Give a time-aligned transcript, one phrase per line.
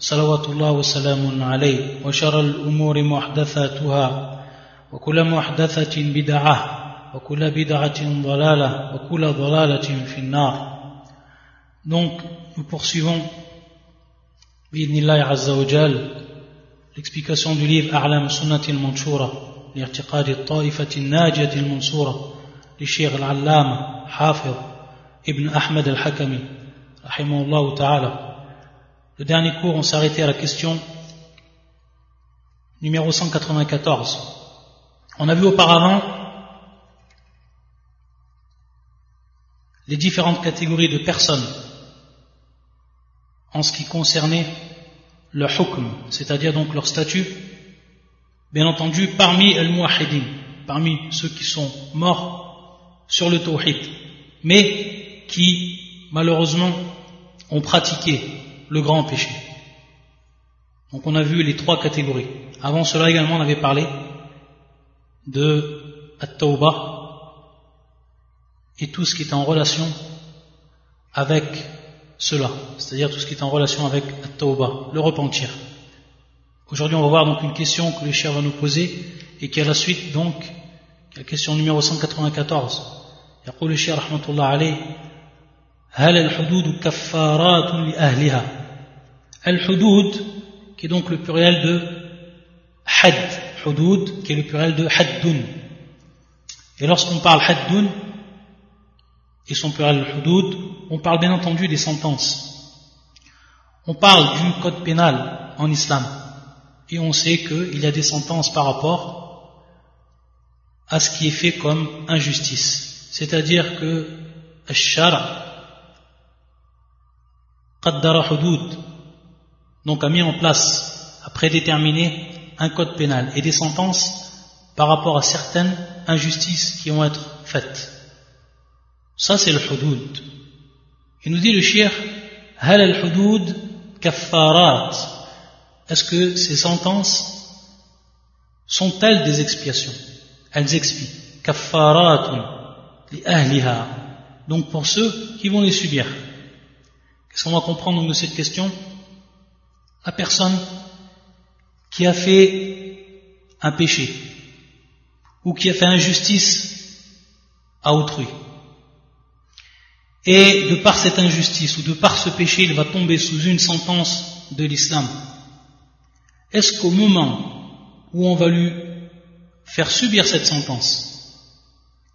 [0.00, 4.40] صلوات الله وسلام عليه وشر الأمور محدثاتها
[4.92, 6.80] وكل محدثة بدعة
[7.14, 10.70] وكل بدعة ضلالة وكل ضلالة في النار
[11.84, 12.12] Donc,
[12.56, 13.20] nous poursuivons
[14.72, 16.10] بإذن عز وجل
[16.96, 19.32] l'explication du livre أعلام سنة المنشورة
[19.76, 22.34] لاعتقاد الطائفة الناجية المنصورة
[22.80, 24.54] للشيخ العلامة حافظ
[25.28, 26.38] ابن أحمد الحكمي
[27.06, 28.29] رحمه الله تعالى
[29.20, 30.80] Le dernier cours, on s'est arrêté à la question
[32.80, 34.18] numéro 194.
[35.18, 36.00] On a vu auparavant
[39.88, 41.46] les différentes catégories de personnes
[43.52, 44.46] en ce qui concernait
[45.32, 47.26] le hukm, c'est-à-dire donc leur statut,
[48.54, 50.24] bien entendu parmi al muahidin
[50.66, 53.86] parmi ceux qui sont morts sur le tawhid,
[54.44, 56.72] mais qui malheureusement
[57.50, 59.29] ont pratiqué le grand péché.
[60.91, 62.27] Donc on a vu les trois catégories.
[62.61, 63.85] Avant cela également on avait parlé
[65.27, 65.81] de
[66.19, 66.75] at-tawbah
[68.79, 69.87] et tout ce qui est en relation
[71.13, 71.43] avec
[72.17, 75.49] cela, c'est-à-dire tout ce qui est en relation avec at-tawbah, le repentir.
[76.71, 79.05] Aujourd'hui on va voir donc une question que le cher va nous poser
[79.41, 80.35] et qui est la suite donc
[81.17, 82.91] la question numéro 194.
[83.47, 84.75] يقول الشيخ رحمة الله عليه
[85.91, 88.58] هل الحدود كفارات لأهلها
[89.42, 90.24] Al-Hudud,
[90.76, 91.82] qui est donc le pluriel de
[93.02, 93.14] Had,
[93.64, 95.42] Hudud, qui est le pluriel de Haddun.
[96.78, 97.88] Et lorsqu'on parle Haddun,
[99.48, 100.56] et son pluriel Hudud,
[100.90, 102.50] on parle bien entendu des sentences.
[103.86, 106.04] On parle du code pénal en islam.
[106.90, 109.64] Et on sait qu'il y a des sentences par rapport
[110.88, 113.08] à ce qui est fait comme injustice.
[113.12, 114.08] C'est-à-dire que
[114.68, 115.44] Ash-Shara,
[117.80, 118.76] Qaddara Hudud,
[119.84, 124.30] donc a mis en place, a prédéterminé un code pénal et des sentences
[124.76, 125.76] par rapport à certaines
[126.06, 127.90] injustices qui vont être faites.
[129.16, 130.18] Ça c'est le hudud.
[131.24, 131.90] Il nous dit le shir,
[132.58, 133.54] hal al-hudud
[134.00, 134.90] kaffarat?
[135.88, 137.66] Est-ce que ces sentences
[138.66, 139.92] sont-elles des expiations?
[140.52, 141.10] Elles expient.
[141.42, 142.44] Kaffaratun
[143.12, 143.86] li ahliha.
[144.48, 146.06] Donc pour ceux qui vont les subir.
[147.30, 148.70] Qu'est-ce qu'on va comprendre de cette question?
[150.04, 150.58] La personne
[151.90, 153.06] qui a fait
[153.60, 154.12] un péché
[155.44, 156.70] ou qui a fait injustice
[157.82, 158.26] à autrui.
[160.26, 163.58] Et de par cette injustice ou de par ce péché, il va tomber sous une
[163.58, 165.06] sentence de l'islam.
[166.52, 168.72] Est-ce qu'au moment où on va lui
[169.64, 171.10] faire subir cette sentence,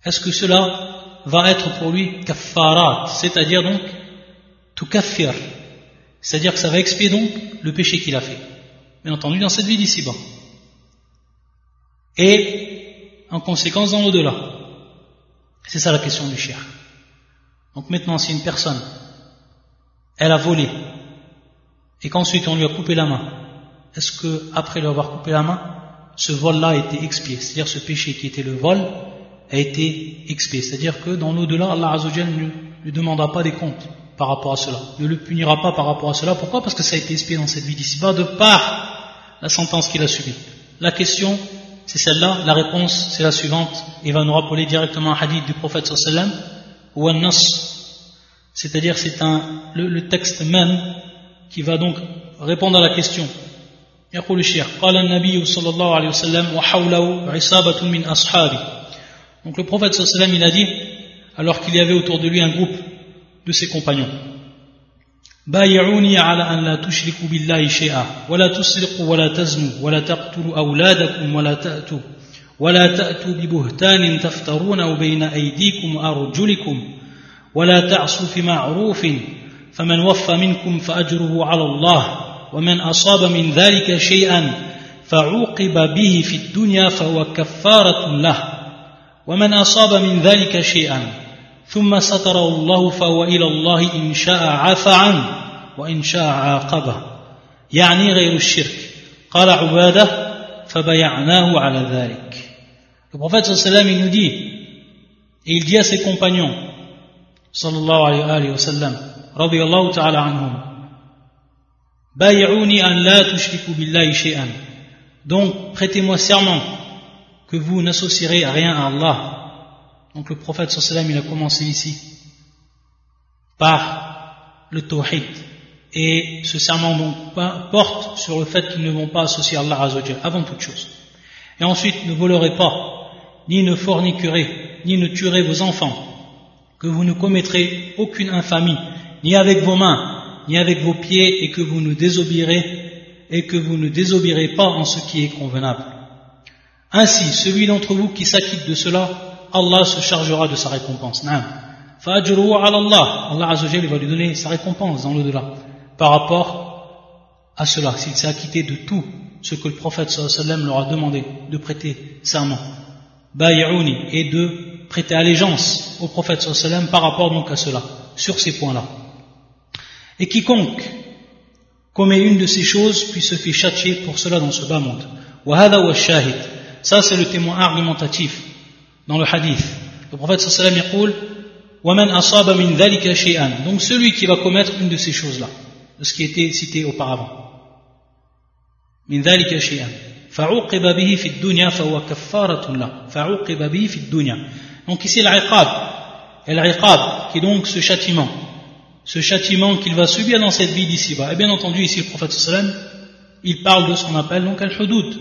[0.04, 3.82] est-ce que cela va être pour lui kaffarat, c'est-à-dire donc
[4.76, 5.34] tout kaffir,
[6.26, 7.30] c'est-à-dire que ça va expier donc
[7.62, 8.40] le péché qu'il a fait.
[9.04, 10.16] Bien entendu, dans cette vie d'ici-bas.
[12.18, 14.34] Et, en conséquence, dans l'au-delà.
[15.68, 16.58] C'est ça la question du cher.
[17.76, 18.82] Donc maintenant, si une personne,
[20.18, 20.68] elle a volé,
[22.02, 23.22] et qu'ensuite on lui a coupé la main,
[23.96, 25.62] est-ce que, après lui avoir coupé la main,
[26.16, 27.36] ce vol-là a été expié?
[27.36, 28.80] C'est-à-dire ce péché qui était le vol
[29.52, 30.64] a été expié.
[30.64, 32.50] C'est-à-dire que dans l'au-delà, Allah Azzawajal ne
[32.84, 36.11] lui demandera pas des comptes par rapport à cela, ne le punira pas par rapport
[36.11, 36.35] à cela.
[36.35, 39.89] Pourquoi Parce que ça a été expié dans cette vie d'ici-bas de par la sentence
[39.89, 40.35] qu'il a subie.
[40.81, 41.39] La question,
[41.87, 43.83] c'est celle-là, la réponse, c'est la suivante.
[44.05, 46.31] Il va nous rappeler directement un hadith du prophète sallam
[46.95, 47.31] ou un nas,
[48.53, 49.43] c'est-à-dire c'est un,
[49.75, 50.79] le, texte même
[51.49, 51.97] qui va donc
[52.41, 53.27] répondre à la question.
[54.13, 58.59] يقول الشيخ قال النبي صلى الله عليه وسلم وحوله عصابة من أصحابه
[59.45, 60.67] donc le prophète sallam il a dit
[61.37, 62.77] alors qu'il y avait autour de lui un groupe
[63.46, 64.10] de ses compagnons.
[65.48, 71.54] بايعوني على أن لا تشركوا بالله شيئا ولا تسرقوا ولا تزنوا ولا تقتلوا أولادكم ولا
[71.54, 72.00] تأتوا
[72.60, 76.84] ولا تأتوا ببهتان تفترونه بين أيديكم وأرجلكم
[77.56, 79.08] ولا تعصوا في معروف
[79.74, 82.18] فمن وفى منكم فأجره على الله
[82.54, 84.54] ومن أصاب من ذلك شيئا
[85.08, 88.44] فعوقب به في الدنيا فهو كفارة له
[89.28, 91.25] ومن أصاب من ذلك شيئا
[91.68, 95.26] ثم ستره الله فهو إلى الله إن شاء عفى عنه
[95.78, 96.96] وإن شاء عاقبه
[97.74, 98.90] يعني غير الشرك
[99.32, 100.36] قال عبادة
[100.68, 102.36] فبيعناه على ذلك
[103.14, 104.28] Le prophète sallam il nous dit
[105.46, 106.54] et il dit à ses compagnons
[107.54, 108.94] sallallahu alayhi wa sallam
[109.36, 110.54] radiyallahu ta'ala anhum
[112.18, 114.48] Bay'uni an la tushriku billahi shay'an
[115.26, 116.62] Donc prêtez-moi serment
[117.48, 119.35] que vous n'associerez rien à Allah.
[120.16, 121.98] Donc le prophète sallam il a commencé ici
[123.58, 125.24] par le tawhid
[125.94, 127.16] et ce serment donc
[127.72, 130.90] porte sur le fait qu'ils ne vont pas associer Allah Azzawajal avant toute chose.
[131.60, 133.12] Et ensuite, ne volerez pas,
[133.48, 135.96] ni ne forniquerez, ni ne tuerez vos enfants,
[136.80, 138.78] que vous ne commettrez aucune infamie,
[139.24, 143.56] ni avec vos mains, ni avec vos pieds, et que vous ne désobéirez, et que
[143.56, 145.86] vous ne désobéirez pas en ce qui est convenable.
[146.92, 151.26] Ainsi, celui d'entre vous qui s'acquitte de cela, Allah se chargera de sa récompense.
[151.26, 151.42] Allah,
[152.06, 155.54] Allah va lui donner sa récompense dans l'au-delà
[155.98, 159.04] par rapport à cela, s'il s'est acquitté de tout
[159.42, 162.58] ce que le prophète sallam leur a demandé de prêter serment,
[163.40, 167.82] et de prêter allégeance au prophète sallam par rapport donc à cela,
[168.18, 168.84] sur ces points-là.
[170.20, 170.84] Et quiconque
[171.94, 175.08] commet une de ces choses, puis se fait châtier pour cela dans ce bas monde.
[176.82, 178.55] Ça, c'est le témoin argumentatif
[179.09, 179.65] dans le hadith.
[180.13, 180.83] Le prophète sallam dit
[183.65, 185.49] Donc celui qui va commettre une de ces choses-là
[185.99, 187.41] de ce qui était cité auparavant.
[189.11, 189.89] من ذلك شيئا
[190.31, 194.49] فعوقب به في الدنيا فهو كفارة له فعوقب به في الدنيا
[194.87, 195.69] donc ici العقاب
[196.49, 198.29] العقاب qui est donc ce châtiment
[199.05, 202.33] ce châtiment qu'il va subir dans cette vie d'ici-bas et bien entendu ici le prophète
[202.33, 202.73] sallam
[203.43, 205.17] il parle de ce qu'on appelle donc al-hudud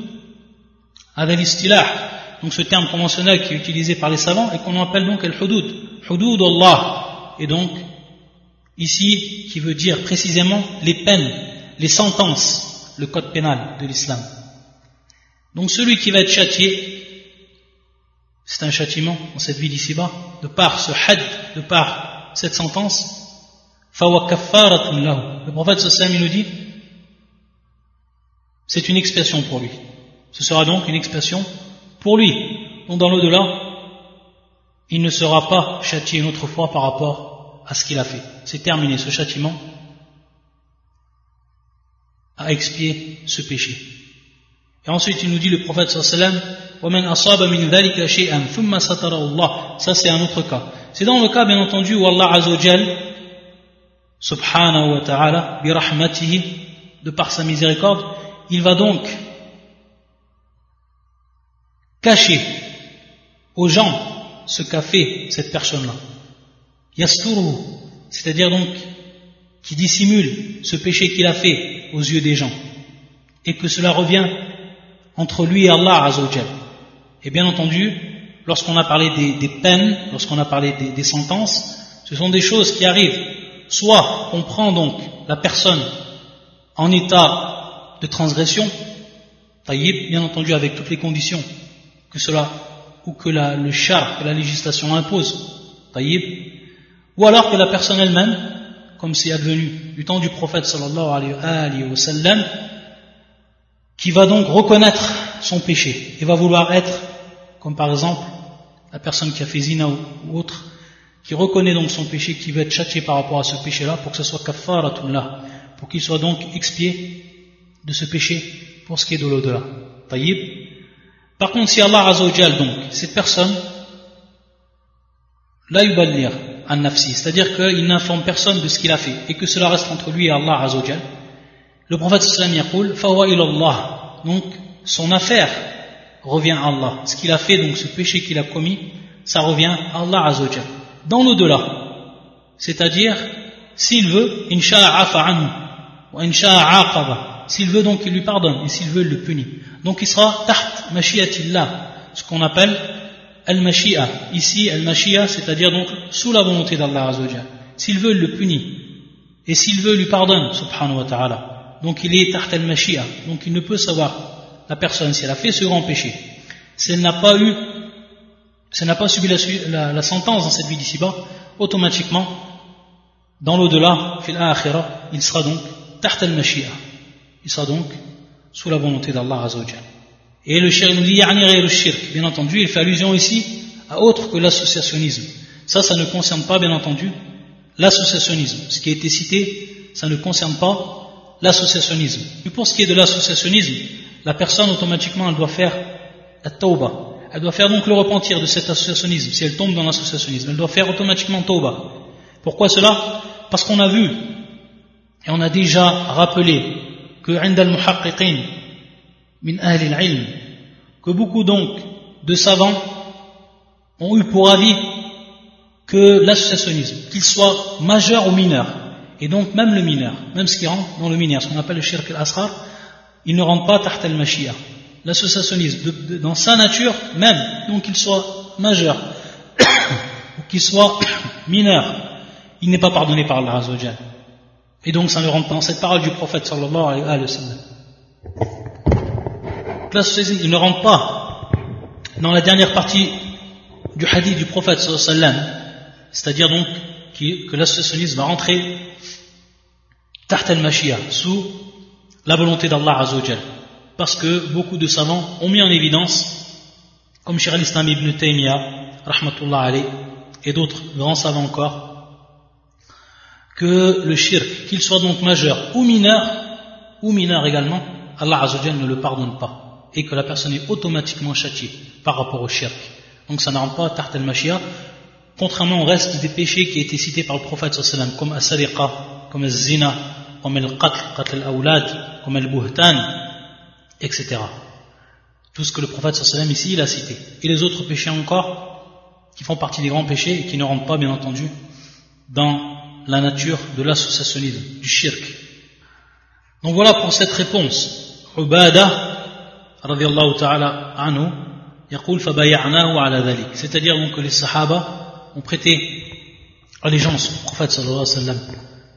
[1.15, 2.12] هذا الاصطلاح
[2.44, 5.64] donc ce terme conventionnel qui est utilisé par les savants et qu'on appelle donc al-hudud
[6.10, 7.70] hudud Allah et donc
[8.76, 11.32] ici qui veut dire précisément les peines,
[11.78, 14.18] les sentences, le code pénal de l'islam.
[15.54, 17.32] Donc celui qui va être châtié,
[18.44, 20.12] c'est un châtiment dans cette vie d'ici-bas,
[20.42, 21.22] de par ce had,
[21.56, 23.22] de par cette sentence,
[23.98, 26.44] le prophète sallam nous dit,
[28.66, 29.70] c'est une expiation pour lui.
[30.30, 31.42] Ce sera donc une expiation
[32.04, 32.32] pour lui.
[32.86, 33.42] Donc dans l'au-delà,
[34.90, 38.22] il ne sera pas châtié une autre fois par rapport à ce qu'il a fait.
[38.44, 39.54] C'est terminé, ce châtiment
[42.36, 43.74] a expié ce péché.
[44.86, 46.40] Et ensuite, il nous dit le prophète sallallahu
[49.78, 50.62] Ça, c'est un autre cas.
[50.92, 52.98] C'est dans le cas, bien entendu, où Allah azawajal,
[54.20, 58.04] subhanahu wa ta'ala, de par sa miséricorde,
[58.50, 59.00] il va donc
[62.04, 62.40] cacher
[63.56, 63.92] aux gens
[64.46, 65.94] ce qu'a fait cette personne-là
[66.96, 67.56] yasturu,
[68.10, 68.68] c'est-à-dire donc
[69.62, 72.50] qui dissimule ce péché qu'il a fait aux yeux des gens,
[73.44, 74.26] et que cela revient
[75.16, 76.44] entre lui et Allah Azzawajal.
[77.22, 77.92] Et bien entendu,
[78.46, 79.10] lorsqu'on a parlé
[79.40, 83.18] des, peines, lorsqu'on a parlé des, sentences, ce sont des choses qui arrivent.
[83.68, 85.80] Soit on prend donc la personne
[86.76, 88.70] en état de transgression,
[89.64, 91.42] taïb, bien entendu avec toutes les conditions
[92.14, 92.48] que cela,
[93.06, 96.22] ou que la, le char, que la législation impose, taïb,
[97.16, 98.36] ou alors que la personne elle-même,
[98.98, 99.66] comme c'est advenu
[99.96, 102.42] du temps du prophète sallallahu alayhi wa sallam,
[103.96, 107.00] qui va donc reconnaître son péché et va vouloir être,
[107.58, 108.22] comme par exemple
[108.92, 110.66] la personne qui a fait zina ou, autre,
[111.24, 114.12] qui reconnaît donc son péché, qui va être châtié par rapport à ce péché-là, pour
[114.12, 115.40] que ce soit kafaratullah,
[115.78, 117.24] pour qu'il soit donc expié
[117.84, 118.40] de ce péché
[118.86, 119.62] pour ce qui est de l'au-delà.
[121.38, 123.54] Par contre, si Allah Azzawajal, donc, cette personne,
[125.70, 126.30] la yuballir,
[126.94, 130.26] c'est-à-dire qu'il n'informe personne de ce qu'il a fait et que cela reste entre lui
[130.26, 131.00] et Allah Azzawajal.
[131.88, 134.22] Le prophète sallam yaqul fawa ilallah.
[134.24, 134.44] Donc
[134.84, 135.50] son affaire
[136.22, 136.92] revient à Allah.
[137.04, 138.92] Ce qu'il a fait, donc ce péché qu'il a commis,
[139.24, 140.64] ça revient à Allah Azzawajal.
[141.06, 141.58] Dans l'au-delà,
[142.56, 143.16] c'est-à-dire
[143.76, 145.48] s'il veut, insha'a anhu
[146.12, 147.33] ou insha'a aqaba.
[147.46, 149.46] S'il veut donc il lui pardonne et s'il veut il le punit.
[149.84, 152.76] Donc il sera taht mashiatillah, ce qu'on appelle
[153.46, 154.08] al-mashia.
[154.32, 157.12] Ici, al-mashia, c'est-à-dire donc sous la volonté d'Allah.
[157.76, 158.78] S'il veut, il le punit.
[159.46, 161.78] Et s'il veut, il lui pardonne, subhanahu wa ta'ala.
[161.82, 163.04] Donc il est taht al-mashia.
[163.26, 166.14] Donc il ne peut savoir, la personne, si elle a fait ce grand péché,
[166.76, 167.54] si elle n'a pas eu,
[168.70, 169.28] si elle n'a pas subi
[169.68, 171.14] la, la, sentence dans cette vie d'ici-bas,
[171.58, 172.26] automatiquement,
[173.40, 174.38] dans l'au-delà, fil
[175.12, 175.58] il sera donc
[176.00, 176.68] taht al-mashia.
[177.44, 177.86] Il sera donc
[178.52, 179.82] sous la volonté d'Allah Azzawajal.
[180.46, 182.12] Et le shirk nous dit le shirk.
[182.12, 183.44] Bien entendu, il fait allusion ici
[183.90, 185.22] à autre que l'associationnisme.
[185.66, 187.10] Ça, ça ne concerne pas, bien entendu,
[187.78, 188.58] l'associationnisme.
[188.68, 192.22] Ce qui a été cité, ça ne concerne pas l'associationnisme.
[192.46, 193.74] Et pour ce qui est de l'associationnisme,
[194.24, 195.72] la personne automatiquement elle doit faire
[196.44, 196.92] la tauba.
[197.32, 199.32] Elle doit faire donc le repentir de cet associationnisme.
[199.32, 201.92] Si elle tombe dans l'associationnisme, elle doit faire automatiquement tauba.
[202.42, 203.22] Pourquoi cela?
[203.50, 204.10] Parce qu'on a vu
[205.26, 206.62] et on a déjà rappelé
[207.24, 207.32] que
[211.02, 211.78] que beaucoup donc
[212.24, 212.82] de savants
[214.00, 214.74] ont eu pour avis
[215.86, 218.66] que l'associationnisme, qu'il soit majeur ou mineur,
[219.20, 221.76] et donc même le mineur, même ce qui rentre dans le mineur, ce qu'on appelle
[221.76, 222.50] le shirk al-asrar,
[223.26, 224.52] il ne rentre pas tahta al-mashia.
[225.04, 227.38] L'associationnisme, dans sa nature même,
[227.68, 228.96] donc qu'il soit majeur
[230.38, 230.98] ou qu'il soit
[231.48, 231.84] mineur,
[232.62, 233.96] il n'est pas pardonné par Allah Azzawajal.
[234.86, 237.58] Et donc ça ne rentre pas dans cette parole du prophète sallallahu alayhi wa sallam.
[239.92, 241.50] L'associationnisme ne rentre pas
[242.20, 243.08] dans la dernière partie
[243.96, 245.46] du hadith du prophète sallallahu alayhi wa sallam,
[246.12, 246.66] c'est-à-dire donc
[247.18, 248.78] que l'associationnisme va rentrer
[250.28, 251.44] taht al-mashia, sous
[252.26, 253.38] la volonté d'Allah Azzawajal.
[253.96, 256.72] Parce que beaucoup de savants ont mis en évidence,
[257.24, 258.58] comme Shir al-Islam ibn Taymiyyah,
[259.06, 259.84] rahmatullah alayh,
[260.44, 261.83] et d'autres grands savants encore,
[263.56, 266.22] que le shirk, qu'il soit donc majeur ou mineur,
[267.02, 267.82] ou mineur également,
[268.18, 271.70] Allah Azzawajal ne le pardonne pas, et que la personne est automatiquement châtiée
[272.02, 272.74] par rapport au shirk.
[273.28, 274.60] Donc ça ne rentre pas taht al-mashia,
[275.38, 278.90] contrairement au reste des péchés qui étaient cités par le prophète sallam, comme as-sadiqa,
[279.30, 279.94] comme az-zina,
[280.42, 282.96] comme al-qatl, qatl al-awlad, comme al-buhtan,
[284.00, 284.36] etc.
[285.54, 287.16] Tout ce que le prophète sallam ici il a cité.
[287.42, 290.86] Et les autres péchés encore, qui font partie des grands péchés et qui ne rentrent
[290.86, 291.48] pas bien entendu
[292.28, 292.73] dans
[293.06, 295.22] la nature de l'associationnisme, du shirk.
[296.62, 298.30] Donc voilà pour cette réponse.
[298.36, 299.18] Ubada,
[299.82, 301.28] radiallahu ta'ala anhu,
[303.54, 305.78] c'est-à-dire donc que les sahaba ont prêté
[306.82, 308.38] allégeance au prophète sallallahu alayhi wa sallam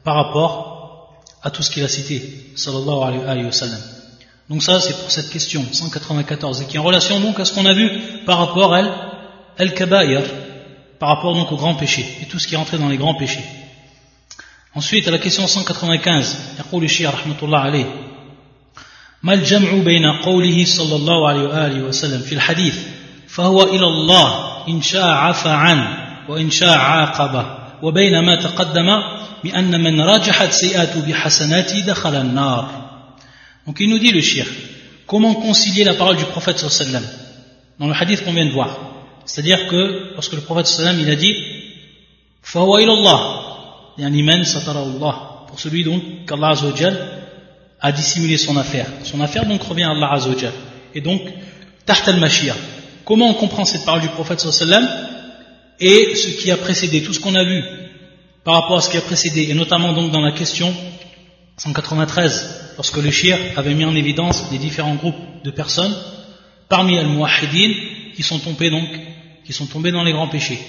[0.04, 3.80] par rapport à tout ce qu'il a cité sallallahu alayhi wa sallam.
[4.48, 7.52] Donc ça c'est pour cette question 194 et qui est en relation donc à ce
[7.52, 7.90] qu'on a vu
[8.24, 8.82] par rapport à
[9.58, 10.22] al-kabair
[10.98, 13.14] par rapport donc au grand péché et tout ce qui est rentré dans les grands
[13.14, 13.44] péchés.
[14.74, 17.86] Ensuite à la question 195 يقول الشيخ رحمة الله عليه
[19.22, 22.76] ما الجمع بين قوله صلى الله عليه وآله وسلم في الحديث؟
[23.28, 27.58] فهو إلى الله إن شاء عفى عنه وإن شاء عاقبه.
[27.82, 28.88] وبين ما تقدم
[29.44, 32.88] بأن من راجحت سيئاته بحسناته دخل النار.
[33.66, 34.46] Donc il nous dit le shir,
[35.06, 37.04] comment concilier la parole du prophète sallam
[37.78, 38.70] dans le hadith qu'on vient de voir.
[39.26, 41.34] C'est-à-dire que lorsque le prophète sallam il a dit
[42.42, 43.37] فهو إلى الله
[43.98, 46.54] Il y a un liman satarallah, pour celui donc qu'Allah
[47.80, 48.86] a dissimulé son affaire.
[49.02, 50.52] Son affaire donc revient à Allah Azzawajal.
[50.94, 51.20] Et donc,
[51.84, 52.54] tahta al-mashia.
[53.04, 54.86] Comment on comprend cette parole du prophète sallam
[55.80, 57.60] et ce qui a précédé, tout ce qu'on a vu
[58.44, 60.72] par rapport à ce qui a précédé, et notamment donc dans la question
[61.56, 65.94] 193, lorsque le shir avait mis en évidence les différents groupes de personnes
[66.68, 67.72] parmi al-muwahidin
[68.14, 68.88] qui sont tombés donc,
[69.44, 70.60] qui sont tombés dans les grands péchés.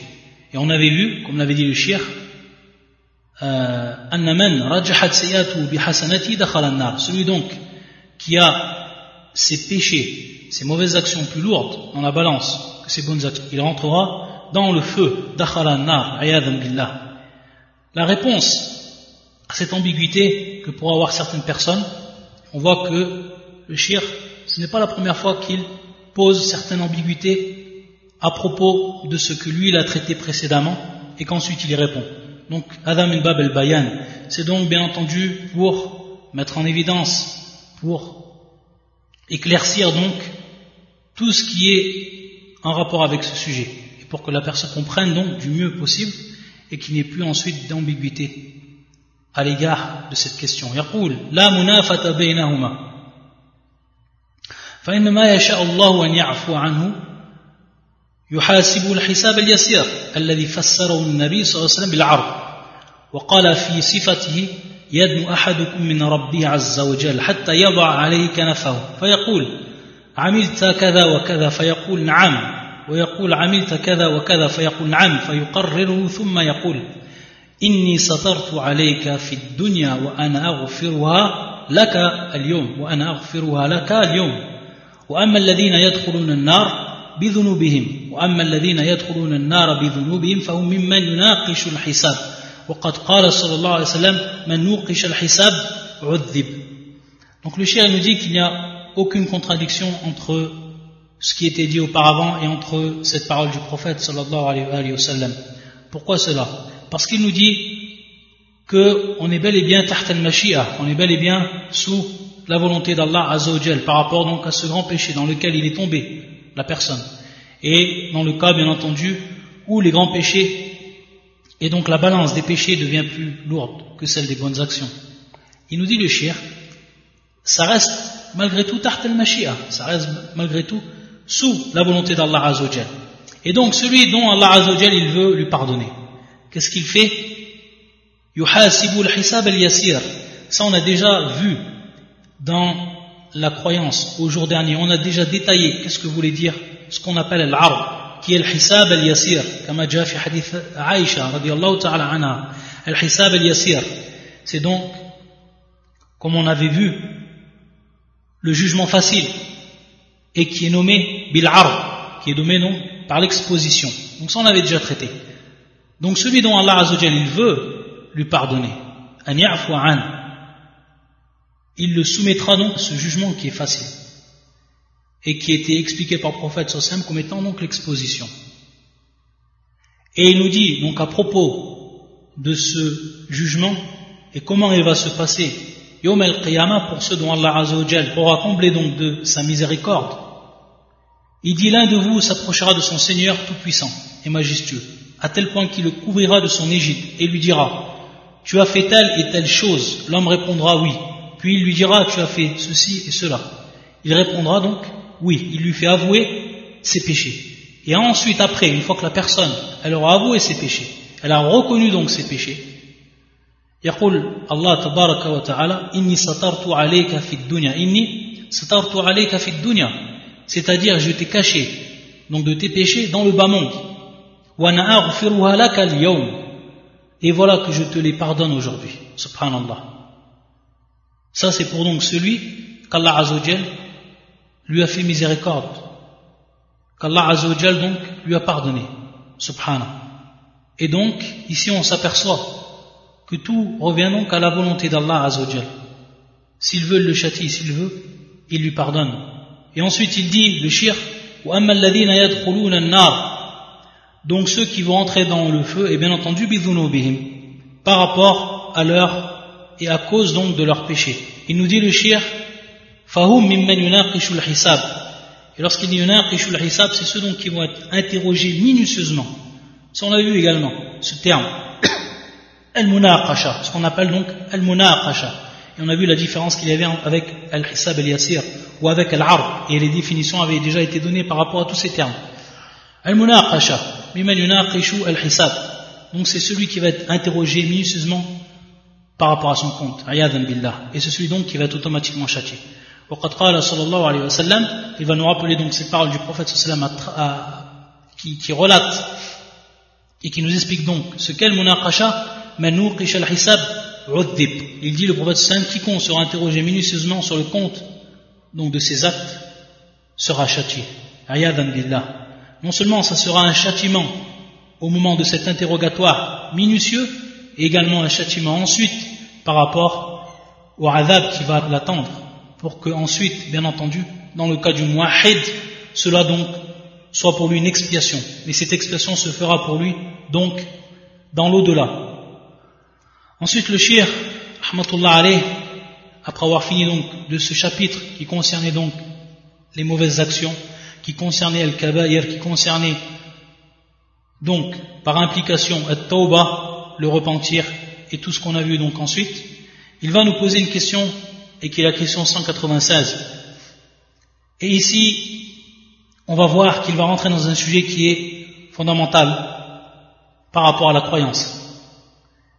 [0.52, 2.00] Et on avait vu, comme l'avait dit le shir,
[7.00, 7.46] celui donc
[8.17, 13.25] qui a ses péchés, ses mauvaises actions plus lourdes dans la balance que ses bonnes
[13.25, 15.29] actions, il rentrera dans le feu.
[17.96, 18.79] La réponse
[19.48, 21.84] à cette ambiguïté que pourraient avoir certaines personnes,
[22.53, 23.31] on voit que
[23.67, 24.01] le shir,
[24.48, 25.62] ce n'est pas la première fois qu'il
[26.13, 27.86] pose certaines ambiguïtés
[28.19, 30.77] à propos de ce que lui il a traité précédemment
[31.17, 32.03] et qu'ensuite il y répond.
[32.50, 33.87] Donc, Adam al-Bab al-Bayan,
[34.29, 38.37] c'est donc bien entendu pour mettre en évidence, pour
[39.29, 40.14] éclaircir donc
[41.14, 42.14] tout ce qui est
[42.62, 43.69] en rapport avec ce sujet,
[44.00, 46.12] et pour que la personne comprenne donc du mieux possible
[46.71, 48.55] et qu'il n'y ait plus ensuite d'ambiguïté
[49.35, 50.75] à l'égard de cette question.
[50.75, 52.95] يقول لا منافة بينهما
[54.83, 56.95] فإنما يشاء الله أن يعفو عنه
[58.32, 62.50] يحاسب الحساب اليسير الذي فسره النبي صلى الله عليه وسلم بالعرض.
[63.14, 64.48] وقال في صفته
[64.92, 69.48] يدنو أحدكم من ربه عز وجل حتى يضع عليه كنفه فيقول
[70.18, 72.60] عملت كذا وكذا فيقول نعم.
[72.90, 75.20] ويقول عملت كذا وكذا فيقول نعم.
[75.20, 76.80] فيقرره ثم يقول
[77.64, 81.96] إني سترت عليك في الدنيا وأنا أغفرها لك
[82.36, 84.40] اليوم وأنا أغفرها لك اليوم.
[85.10, 86.88] وأما الذين يدخلون النار
[87.21, 92.17] بذنوبهم وأما الذين يدخلون النار بذنوبهم فهم ممن يناقش الحساب
[92.69, 95.53] وقد قال صلى الله عليه وسلم من نوقش الحساب
[96.03, 96.47] عذب
[97.45, 98.53] Donc le shir nous dit qu'il n'y a
[98.97, 100.50] aucune contradiction entre
[101.21, 105.33] ce qui était dit auparavant et entre cette parole du prophète sallallahu alayhi wa sallam.
[105.91, 106.49] Pourquoi cela
[106.91, 107.55] Parce qu'il nous dit
[108.69, 112.05] qu'on est bel et bien taht al-mashia, on est bel et bien sous
[112.49, 115.76] la volonté d'Allah Azzawajal par rapport donc à ce grand péché dans lequel il est
[115.76, 116.23] tombé,
[116.60, 117.01] la personne.
[117.63, 119.18] Et dans le cas, bien entendu,
[119.66, 120.46] où les grands péchés,
[121.62, 124.89] et donc la balance des péchés devient plus lourde que celle des bonnes actions.
[125.70, 126.36] Il nous dit le shir,
[127.44, 127.94] ça reste
[128.36, 130.82] malgré tout tart al-mashia, ça reste malgré tout
[131.25, 132.88] sous la volonté d'Allah Azzawajal.
[133.46, 135.92] Et donc celui dont Allah Azzawajal il veut lui pardonner,
[136.51, 137.10] qu'est-ce qu'il fait?
[138.38, 140.01] Al-hisab al-yasir.
[140.50, 141.56] Ça on a déjà vu
[142.39, 142.99] dans
[143.36, 146.54] la croyance au jour dernier, on a déjà détaillé qu'est-ce que voulait dire
[146.90, 147.56] ce qu'on appelle al
[148.22, 150.56] qui est le al-yasir, comme a déjà fait hadith.
[152.86, 153.82] Al-hisab al-yasir,
[154.44, 154.92] c'est donc,
[156.18, 156.94] comme on avait vu,
[158.42, 159.26] le jugement facile,
[160.36, 163.90] et qui est nommé bil-ar, qui est nommé non, par l'exposition.
[164.20, 165.10] Donc ça on avait déjà traité.
[166.02, 168.74] Donc celui dont Allah Azzawajal il veut lui pardonner,
[169.28, 170.19] an
[171.80, 173.88] il le soumettra donc à ce jugement qui est facile
[175.26, 178.28] et qui été expliqué par le prophète Sossam comme étant donc l'exposition.
[180.16, 182.06] Et il nous dit donc à propos
[182.38, 183.76] de ce jugement
[184.34, 185.52] et comment il va se passer
[186.04, 190.18] Yom Qiyamah pour ceux dont Allah Azzawajal pourra combler donc de sa miséricorde.
[191.44, 193.92] Il dit l'un de vous s'approchera de son Seigneur tout-puissant
[194.26, 194.82] et majestueux,
[195.20, 197.96] à tel point qu'il le couvrira de son égide et lui dira
[198.44, 200.06] Tu as fait telle et telle chose.
[200.10, 200.92] L'homme répondra oui.
[201.38, 203.41] Puis il lui dira Tu as fait ceci et cela.
[204.05, 204.79] Il répondra donc
[205.23, 205.50] oui.
[205.53, 207.55] Il lui fait avouer ses péchés.
[207.87, 210.88] Et ensuite, après, une fois que la personne, elle aura avoué ses péchés,
[211.23, 212.57] elle a reconnu donc ses péchés,
[213.85, 219.91] يقول الله تبارك وتعالى إني سترت عليك في الدنيا إني سترت عليك في الدنيا
[220.47, 221.69] c'est-à-dire je t'ai caché
[222.31, 223.73] donc de tes péchés dans le bas monde
[227.23, 229.79] et voilà que je te les pardonne aujourd'hui subhanallah
[231.34, 232.40] ça c'est pour donc celui
[232.92, 233.60] qu'Allah Azzawajal
[234.68, 235.76] lui a fait miséricorde.
[237.00, 238.82] qu'Allah Azzawajal donc lui a pardonné.
[239.38, 240.02] Subhanallah.
[240.80, 242.39] Et donc ici on s'aperçoit
[243.28, 245.65] que tout revient donc à la volonté d'Allah Azzawajal.
[246.60, 248.04] S'il veut le châtie s'il veut
[248.50, 249.13] il lui pardonne.
[249.76, 250.96] Et ensuite il dit le shir
[254.26, 256.48] donc ceux qui vont entrer dans le feu et bien entendu
[257.84, 259.38] par rapport à leur
[259.80, 261.18] et à cause donc de leur péché.
[261.48, 262.22] Il nous dit le shir,
[263.10, 263.80] Fahum mimman
[264.48, 264.80] hisab.
[265.58, 269.26] Et lorsqu'il dit hisab, c'est ceux donc qui vont être interrogés minutieusement.
[269.94, 271.46] Ça on a vu également, ce terme.
[272.76, 275.34] Al-munaqasha, ce qu'on appelle donc al-munaqasha.
[275.78, 278.44] Et on a vu la différence qu'il y avait avec al-hisab al-yasir
[278.82, 279.72] ou avec al-arb.
[279.72, 282.13] Et les définitions avaient déjà été données par rapport à tous ces termes.
[283.04, 283.80] Al-munaqasha,
[284.13, 285.52] mimman yunaqishu al-hisab.
[286.13, 288.24] Donc c'est celui qui va être interrogé minutieusement
[289.19, 290.03] par rapport à son compte.
[290.93, 292.58] Et c'est celui donc qui va être automatiquement châtié.
[294.99, 296.89] Il va nous rappeler donc ces paroles du prophète sallam
[298.17, 299.05] qui, qui relate
[300.23, 302.25] et qui nous explique donc ce qu'est le munaqasha,
[302.60, 303.60] hisab
[304.82, 307.84] il dit le prophète sallam quiconque sera interrogé minutieusement sur le compte
[308.53, 309.38] donc de ses actes
[310.15, 310.84] sera châtié.
[312.63, 314.05] Non seulement ça sera un châtiment
[314.79, 317.08] au moment de cet interrogatoire minutieux,
[317.58, 318.92] et également un châtiment ensuite
[319.44, 320.38] par rapport
[320.78, 322.08] au adab qui va l'attendre,
[322.58, 324.04] pour que ensuite, bien entendu,
[324.36, 325.40] dans le cas du muahid,
[325.94, 326.48] cela donc
[327.12, 328.20] soit pour lui une expiation.
[328.46, 329.96] Mais cette expiation se fera pour lui
[330.32, 330.54] donc
[331.34, 331.90] dans l'au-delà.
[333.40, 334.06] Ensuite, le shir,
[334.72, 335.24] Ahmadullah
[336.24, 338.92] après avoir fini donc de ce chapitre qui concernait donc
[339.76, 340.54] les mauvaises actions,
[341.02, 342.96] qui concernait al-kabair, qui concernait
[344.42, 346.68] donc par implication at-tawbah,
[347.00, 347.66] le repentir,
[348.12, 349.44] et tout ce qu'on a vu donc ensuite,
[350.02, 351.02] il va nous poser une question,
[351.62, 353.18] et qui est la question 196.
[354.62, 355.56] Et ici,
[356.28, 359.28] on va voir qu'il va rentrer dans un sujet qui est fondamental
[360.52, 361.56] par rapport à la croyance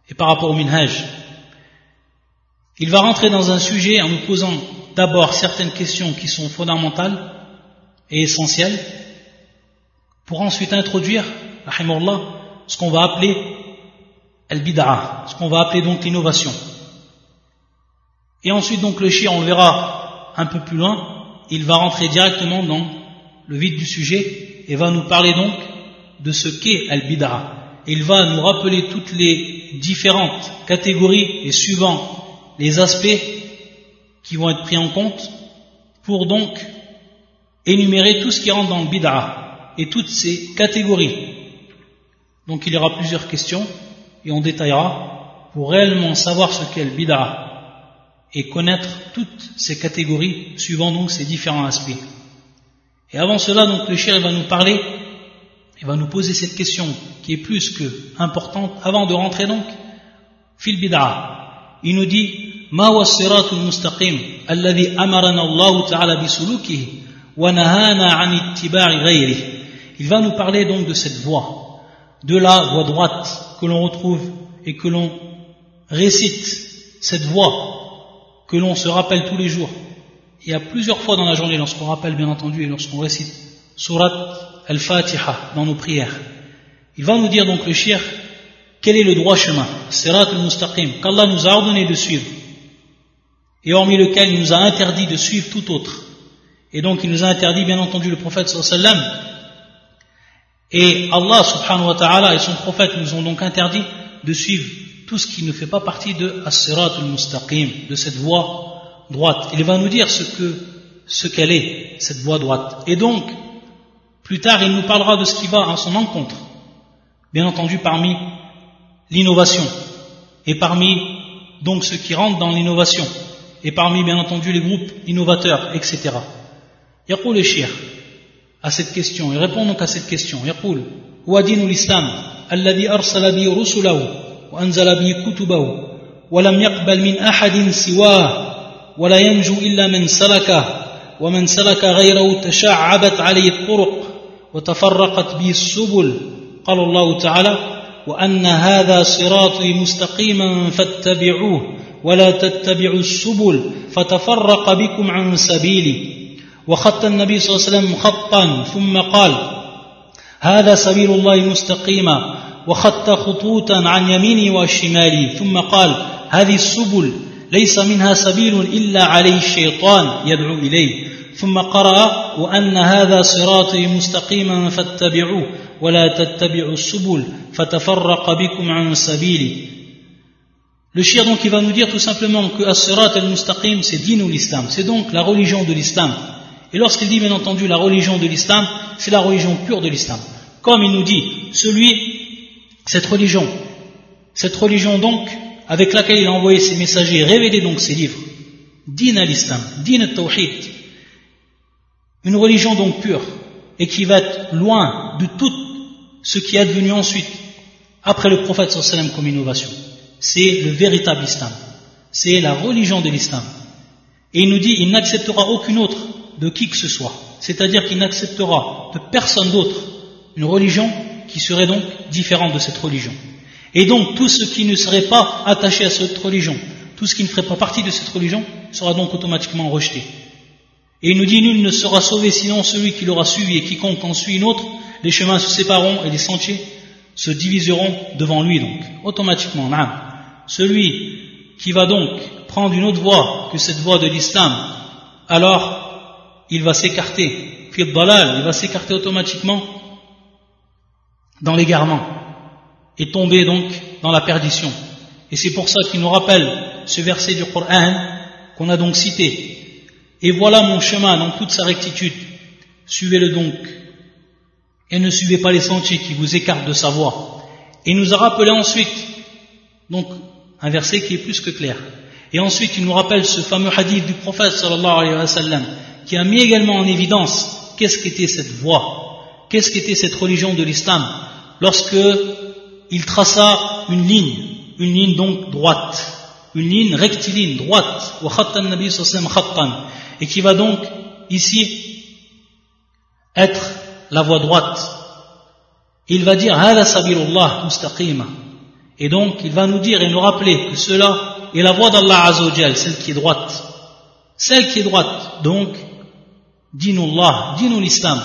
[0.09, 1.03] et par rapport au minhaj.
[2.79, 4.53] Il va rentrer dans un sujet en nous posant
[4.95, 7.31] d'abord certaines questions qui sont fondamentales
[8.09, 8.79] et essentielles,
[10.25, 11.23] pour ensuite introduire,
[12.67, 13.60] ce qu'on va appeler
[14.51, 16.51] al-bid'a, ce qu'on va appeler donc l'innovation.
[18.43, 22.09] Et ensuite donc le chien, on le verra un peu plus loin, il va rentrer
[22.09, 22.85] directement dans
[23.47, 25.53] le vide du sujet et va nous parler donc
[26.19, 27.55] de ce qu'est al-bid'a.
[27.87, 33.21] Il va nous rappeler toutes les différentes catégories et suivant les aspects
[34.23, 35.31] qui vont être pris en compte
[36.03, 36.59] pour donc
[37.65, 41.15] énumérer tout ce qui rentre dans le bid'a et toutes ces catégories.
[42.47, 43.65] Donc il y aura plusieurs questions
[44.24, 47.46] et on détaillera pour réellement savoir ce qu'est le bid'a
[48.34, 52.02] et connaître toutes ces catégories suivant donc ces différents aspects.
[53.12, 54.80] Et avant cela, donc le shir va nous parler,
[55.80, 56.86] il va nous poser cette question
[57.22, 57.84] qui est plus que
[58.18, 59.64] importante avant de rentrer donc
[60.58, 61.78] fil bid'a.
[61.82, 66.86] Il nous dit ما هو الصراط المستقيم الذي أمرنا الله تعالى بسلوكه
[67.36, 69.36] ونهانا عن اتباع غيره.
[69.98, 71.59] Il va nous parler donc de cette voie,
[72.23, 74.21] de la voie droite que l'on retrouve
[74.65, 75.11] et que l'on
[75.89, 76.45] récite,
[77.01, 79.69] cette voie que l'on se rappelle tous les jours.
[80.45, 83.31] Il y a plusieurs fois dans la journée, lorsqu'on rappelle bien entendu et lorsqu'on récite
[83.75, 86.19] Surat al-Fatiha dans nos prières.
[86.97, 87.99] Il va nous dire donc le shir
[88.81, 92.25] quel est le droit chemin, Sirat al-Mustaqim, qu'Allah nous a ordonné de suivre,
[93.63, 96.03] et hormis lequel il nous a interdit de suivre tout autre.
[96.73, 98.97] Et donc il nous a interdit bien entendu le prophète sallam,
[100.71, 103.83] et Allah subhanahu wa ta'ala et son prophète nous ont donc interdit
[104.23, 104.69] de suivre
[105.05, 109.49] tout ce qui ne fait pas partie de As-Sirat al-Mustaqim, de cette voie droite.
[109.53, 110.55] Il va nous dire ce que,
[111.05, 112.83] ce qu'elle est, cette voie droite.
[112.87, 113.25] Et donc,
[114.23, 116.35] plus tard, il nous parlera de ce qui va à son encontre.
[117.33, 118.15] Bien entendu, parmi
[119.09, 119.63] l'innovation.
[120.45, 120.97] Et parmi,
[121.61, 123.05] donc, ceux qui rentrent dans l'innovation.
[123.65, 126.11] Et parmi, bien entendu, les groupes innovateurs, etc.
[127.09, 127.67] Le shir
[128.63, 129.33] à cette question.
[129.33, 130.39] Il répond donc à cette question.
[130.45, 130.81] Yaqul,
[131.25, 132.07] wa l'islam,
[132.49, 134.21] alladhi arsala bi rusulahu
[134.51, 135.79] وأنزل به كتبه
[136.31, 138.55] ولم يقبل من أحد سواه
[138.97, 140.65] ولا ينجو إلا من سلكه
[141.21, 143.93] ومن سلك غيره تشعبت عليه الطرق
[144.53, 146.17] وتفرقت به السبل
[146.65, 147.57] قال الله تعالى
[148.07, 151.61] وأن هذا صراطي مستقيما فاتبعوه
[152.03, 156.20] ولا تتبعوا السبل فتفرق بكم عن سبيلي
[156.67, 159.33] وخط النبي صلى الله عليه وسلم خطا ثم قال
[160.39, 162.37] هذا سبيل الله مستقيما.
[162.67, 165.95] وخط خطوطا عن يميني وشمالي ثم قال
[166.29, 167.11] هذه السبل
[167.51, 171.07] ليس منها سبيل إلا عليه الشيطان يدعو إليه.
[171.35, 175.45] ثم قرأ وأن هذا صراطي مستقيما فاتبعوه
[175.81, 179.71] ولا تتبعوا السبل فتفرق بكم عن سبيلي.
[180.93, 184.29] Le shir donc il va nous dire tout simplement que As-Sirat al-Mustaqim c'est din ou
[184.29, 186.11] l'islam, c'est donc la religion de l'islam.
[186.73, 190.19] Et lorsqu'il dit bien entendu la religion de l'islam, c'est la religion pure de l'islam.
[190.61, 192.19] Comme il nous dit, celui
[192.85, 193.47] cette religion,
[194.33, 195.29] cette religion donc,
[195.67, 198.17] avec laquelle il a envoyé ses messagers, révélé donc ses livres,
[198.87, 200.49] din al-Islam, din al-Tawhid,
[202.23, 203.21] une religion donc pure,
[203.79, 205.51] et qui va être loin de tout
[206.23, 207.27] ce qui est advenu ensuite,
[208.03, 209.69] après le prophète sallam comme innovation.
[210.19, 211.51] C'est le véritable islam.
[212.11, 213.43] C'est la religion de l'islam.
[214.33, 215.97] Et il nous dit, il n'acceptera aucune autre
[216.41, 217.13] de qui que ce soit.
[217.39, 219.79] C'est-à-dire qu'il n'acceptera de personne d'autre
[220.35, 220.89] une religion
[221.27, 223.13] qui serait donc différent de cette religion.
[223.73, 226.55] Et donc tout ce qui ne serait pas attaché à cette religion,
[226.97, 230.03] tout ce qui ne ferait pas partie de cette religion, sera donc automatiquement rejeté.
[231.03, 234.03] Et il nous dit, nul ne sera sauvé sinon celui qui l'aura suivi et quiconque
[234.03, 234.63] en suit une autre,
[235.03, 236.59] les chemins se sépareront et les sentiers
[237.15, 239.69] se diviseront devant lui donc, automatiquement.
[240.47, 241.19] Celui
[241.59, 244.53] qui va donc prendre une autre voie que cette voie de l'islam,
[245.27, 245.80] alors
[246.51, 249.63] il va s'écarter, il va s'écarter automatiquement
[251.41, 252.05] dans l'égarement
[252.97, 253.71] et tomber donc
[254.03, 254.71] dans la perdition.
[255.31, 256.51] Et c'est pour ça qu'il nous rappelle
[256.85, 257.95] ce verset du Coran
[258.57, 259.87] qu'on a donc cité.
[260.21, 262.13] Et voilà mon chemin dans toute sa rectitude.
[262.85, 263.55] Suivez-le donc.
[264.91, 267.47] Et ne suivez pas les sentiers qui vous écartent de sa voie.
[267.85, 269.07] Et il nous a rappelé ensuite,
[269.89, 270.07] donc,
[270.61, 271.77] un verset qui est plus que clair.
[272.33, 275.65] Et ensuite, il nous rappelle ce fameux hadith du prophète sallallahu alayhi wa sallam,
[276.05, 280.63] qui a mis également en évidence qu'est-ce qu'était cette voie, qu'est-ce qu'était cette religion de
[280.63, 281.05] l'islam,
[281.59, 281.95] lorsque
[282.89, 284.35] il traça une ligne,
[284.77, 286.17] une ligne donc droite,
[286.53, 288.21] une ligne rectiligne, droite,
[290.19, 290.79] et qui va donc
[291.29, 292.03] ici
[293.35, 293.71] être
[294.11, 294.79] la voie droite.
[296.09, 296.59] Il va dire
[298.99, 302.31] et donc il va nous dire et nous rappeler que cela est la voie d'Allah
[302.75, 303.63] celle qui est droite.
[304.37, 305.69] Celle qui est droite, donc,
[306.73, 308.21] dinullah, dinul islam,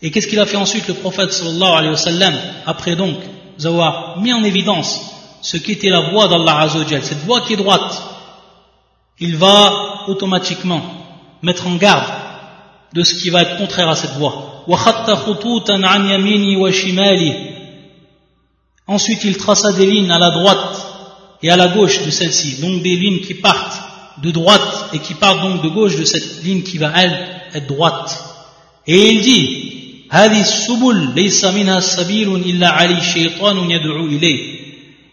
[0.00, 2.34] et qu'est-ce qu'il a fait ensuite le prophète sallallahu alayhi wa sallam,
[2.66, 3.16] après donc
[3.64, 5.00] avoir mis en évidence
[5.40, 8.02] ce qui était la voie d'Allah Azzawajal, cette voie qui est droite,
[9.18, 10.82] il va automatiquement
[11.42, 12.12] mettre en garde
[12.92, 14.64] de ce qui va être contraire à cette voie.
[18.86, 20.86] Ensuite, il traça des lignes à la droite
[21.42, 23.80] et à la gauche de celle-ci, donc des lignes qui partent
[24.22, 28.24] de droite et qui partent donc de gauche de cette ligne qui va, elle, droite.
[28.86, 29.72] Et il dit,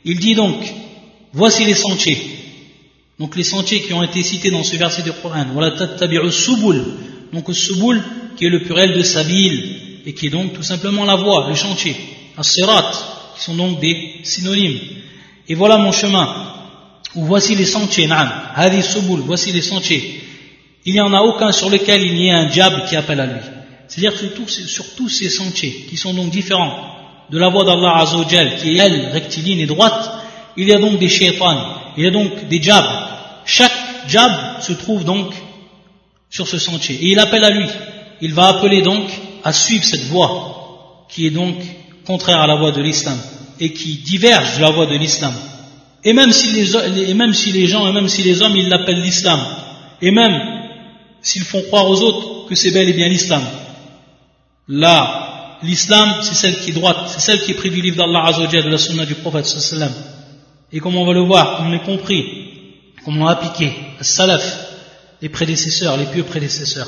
[0.06, 0.74] il dit donc,
[1.34, 2.18] voici les sentiers.
[3.20, 5.46] donc les sentiers qui ont été cités dans ce verset du Coran,
[7.32, 8.04] donc subul
[8.38, 11.56] qui est le pluriel de sabil et qui est donc tout simplement la voie, le
[11.56, 11.96] chantier,
[12.38, 12.92] as-sirat
[13.38, 14.80] qui sont donc des synonymes.
[15.48, 16.46] Et voilà mon chemin.
[17.16, 18.08] Ou voici les sentiers,
[18.82, 20.22] subul, voici les sentiers.
[20.90, 23.28] Il n'y en a aucun sur lequel il y ait un diable qui appelle à
[23.28, 23.40] lui.
[23.88, 26.74] C'est-à-dire sur, tous ces sentiers qui sont donc différents
[27.30, 30.12] de la voie d'Allah Azzawajal qui est elle rectiligne et droite,
[30.58, 31.60] il y a donc des shaitans,
[31.96, 32.88] il y a donc des diables.
[33.46, 35.32] Chaque diable se trouve donc
[36.32, 37.68] sur ce sentier et il appelle à lui.
[38.20, 39.06] Il va appeler donc
[39.44, 41.54] à suivre cette voie qui est donc
[42.04, 43.20] contraire à la voie de l'islam
[43.60, 45.36] et qui diverge de la voie de l'islam.
[46.04, 48.70] Et même si les, et même si les gens et même si les hommes ils
[48.70, 49.40] l'appellent l'islam
[50.02, 50.59] et même
[51.22, 53.44] s'ils font croire aux autres que c'est bel et bien l'islam.
[54.68, 58.26] Là, l'islam, c'est celle qui est droite, c'est celle qui est pris du livre d'Allah
[58.28, 59.92] Azzawajal, de la sunna du prophète sallam.
[60.72, 62.24] Et comme on va le voir, comme on l'a compris,
[63.04, 64.44] comme on l'a appliqué, salaf,
[65.22, 66.88] les prédécesseurs, les pieux prédécesseurs.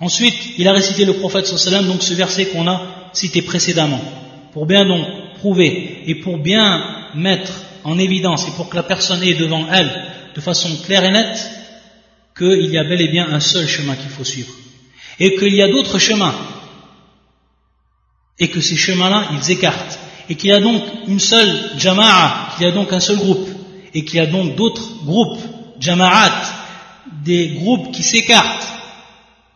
[0.00, 2.80] Ensuite, il a récité le prophète sallam, donc ce verset qu'on a
[3.12, 4.00] cité précédemment,
[4.52, 5.06] pour bien donc
[5.38, 7.52] prouver et pour bien mettre
[7.84, 9.90] en évidence et pour que la personne ait devant elle
[10.34, 11.59] de façon claire et nette
[12.40, 14.52] qu'il y a bel et bien un seul chemin qu'il faut suivre.
[15.18, 16.34] Et qu'il y a d'autres chemins.
[18.38, 19.98] Et que ces chemins-là, ils écartent.
[20.30, 23.46] Et qu'il y a donc une seule jama'a, qu'il y a donc un seul groupe.
[23.92, 25.40] Et qu'il y a donc d'autres groupes,
[25.78, 26.42] jama'at,
[27.24, 28.68] des groupes qui s'écartent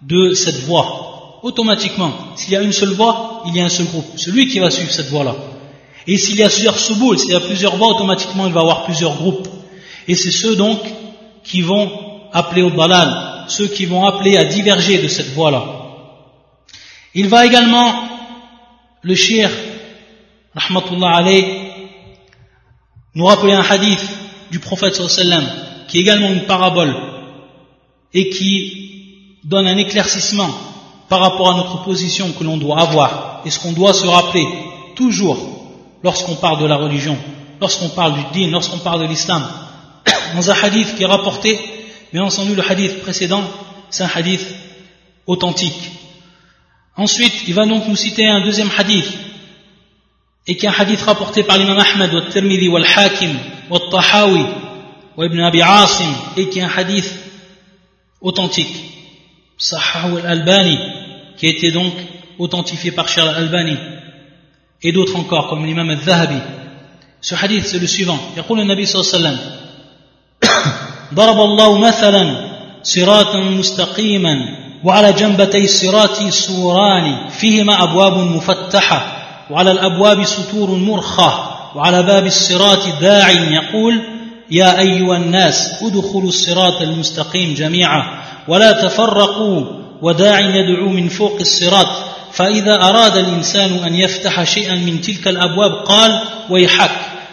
[0.03, 1.41] de cette voie.
[1.43, 4.07] Automatiquement, s'il y a une seule voie, il y a un seul groupe.
[4.17, 5.37] Celui qui va suivre cette voie-là.
[6.07, 8.63] Et s'il y a plusieurs subouls, s'il y a plusieurs voies, automatiquement il va y
[8.63, 9.49] avoir plusieurs groupes.
[10.07, 10.81] Et c'est ceux donc
[11.45, 12.04] qui vont
[12.35, 15.65] appeler au balal, ceux qui vont appeler à diverger de cette voie-là.
[17.15, 17.95] Il va également,
[19.03, 19.49] le shir,
[20.55, 21.45] rahmatullah alayh,
[23.15, 24.05] nous rappeler un hadith
[24.51, 25.45] du prophète sallam,
[25.87, 26.95] qui est également une parabole,
[28.13, 30.51] et qui donne un éclaircissement
[31.09, 34.47] par rapport à notre position que l'on doit avoir, et ce qu'on doit se rappeler
[34.97, 35.39] toujours
[36.03, 37.17] lorsqu'on parle de la religion,
[37.61, 39.47] lorsqu'on parle du din, lorsqu'on parle de l'islam.
[40.35, 41.59] Dans un hadith qui est rapporté
[42.15, 43.43] Bien entendu, le hadith précédent,
[43.91, 44.47] c'est un hadith
[45.27, 45.91] authentique.
[46.97, 49.11] Ensuite, il va donc nous citer un deuxième hadith,
[50.47, 53.37] et qui est un hadith rapporté par l'imam Ahmed, wa Tirmidhi, wa Al-Hakim,
[53.69, 54.45] wa Tahawi,
[55.17, 57.13] wa Ibn Abi Asim, et qui est un hadith
[58.21, 58.77] authentique.
[59.59, 60.79] Sahih al-Albani,
[61.37, 61.95] qui a été donc
[62.39, 63.77] authentifié par Charles al-Albani,
[64.85, 66.39] et d'autres encore, comme l'imam al-Zahabi.
[67.21, 68.21] Ce hadith, c'est le suivant.
[68.35, 69.37] Il y a le Nabi sallallahu alayhi
[70.43, 72.37] wa sallam, ضرب الله مثلا
[72.83, 74.37] صراطا مستقيما
[74.85, 79.17] وعلى جنبتي الصراط سوران فيهما أبواب مفتحة
[79.51, 84.01] وعلى الأبواب سطور مرخة وعلى باب الصراط داع يقول
[84.51, 89.65] يا أيها الناس ادخلوا الصراط المستقيم جميعا ولا تفرقوا
[90.03, 91.87] وداع يدعو من فوق الصراط
[92.33, 96.91] فإذا أراد الإنسان أن يفتح شيئا من تلك الأبواب قال ويحك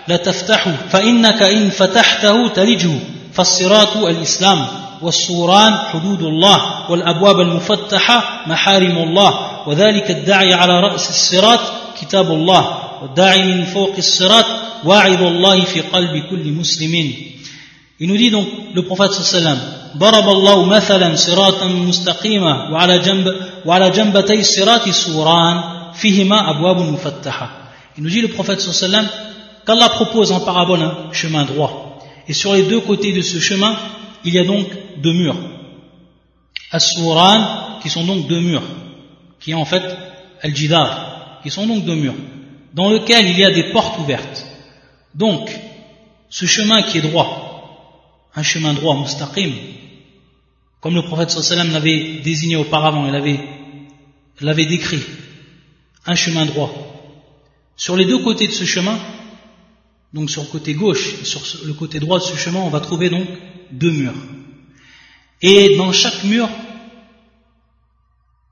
[0.08, 3.00] لا تفتحه فإنك إن فتحته تلجه.
[3.34, 4.68] فالصراط الإسلام
[5.02, 11.60] والسوران حدود الله والأبواب المفتحة محارم الله وذلك الداعي على رأس الصراط
[12.02, 14.46] كتاب الله والداعي من فوق الصراط
[14.84, 17.14] واعظ الله في قلب كل مسلم.
[18.00, 19.58] Il nous dit donc le prophète sallam
[19.98, 25.64] ضرب الله مثلا صراطا مستقيما وعلى جنب وعلى جنبتي الصراط سوران
[25.94, 27.50] فيهما أبواب مفتحة.
[27.98, 29.08] Il nous dit le prophète sallam
[29.66, 31.91] qu'Allah propose en parabole un chemin droit.
[32.28, 33.78] Et sur les deux côtés de ce chemin,
[34.24, 35.38] il y a donc deux murs.
[36.72, 38.64] As-Suran, qui sont donc deux murs,
[39.40, 39.84] qui est en fait
[40.42, 42.16] Al-Jidar, qui sont donc deux murs,
[42.74, 44.46] dans lequel il y a des portes ouvertes.
[45.16, 45.52] Donc,
[46.30, 49.52] ce chemin qui est droit, un chemin droit, mustaqim,
[50.80, 53.40] comme le prophète sallam l'avait désigné auparavant, il avait,
[54.40, 55.04] l'avait décrit,
[56.06, 56.74] un chemin droit.
[57.76, 58.98] Sur les deux côtés de ce chemin,
[60.14, 63.10] donc sur le côté gauche sur le côté droit de ce chemin, on va trouver
[63.10, 63.28] donc
[63.72, 64.14] deux murs.
[65.42, 66.48] Et dans chaque mur,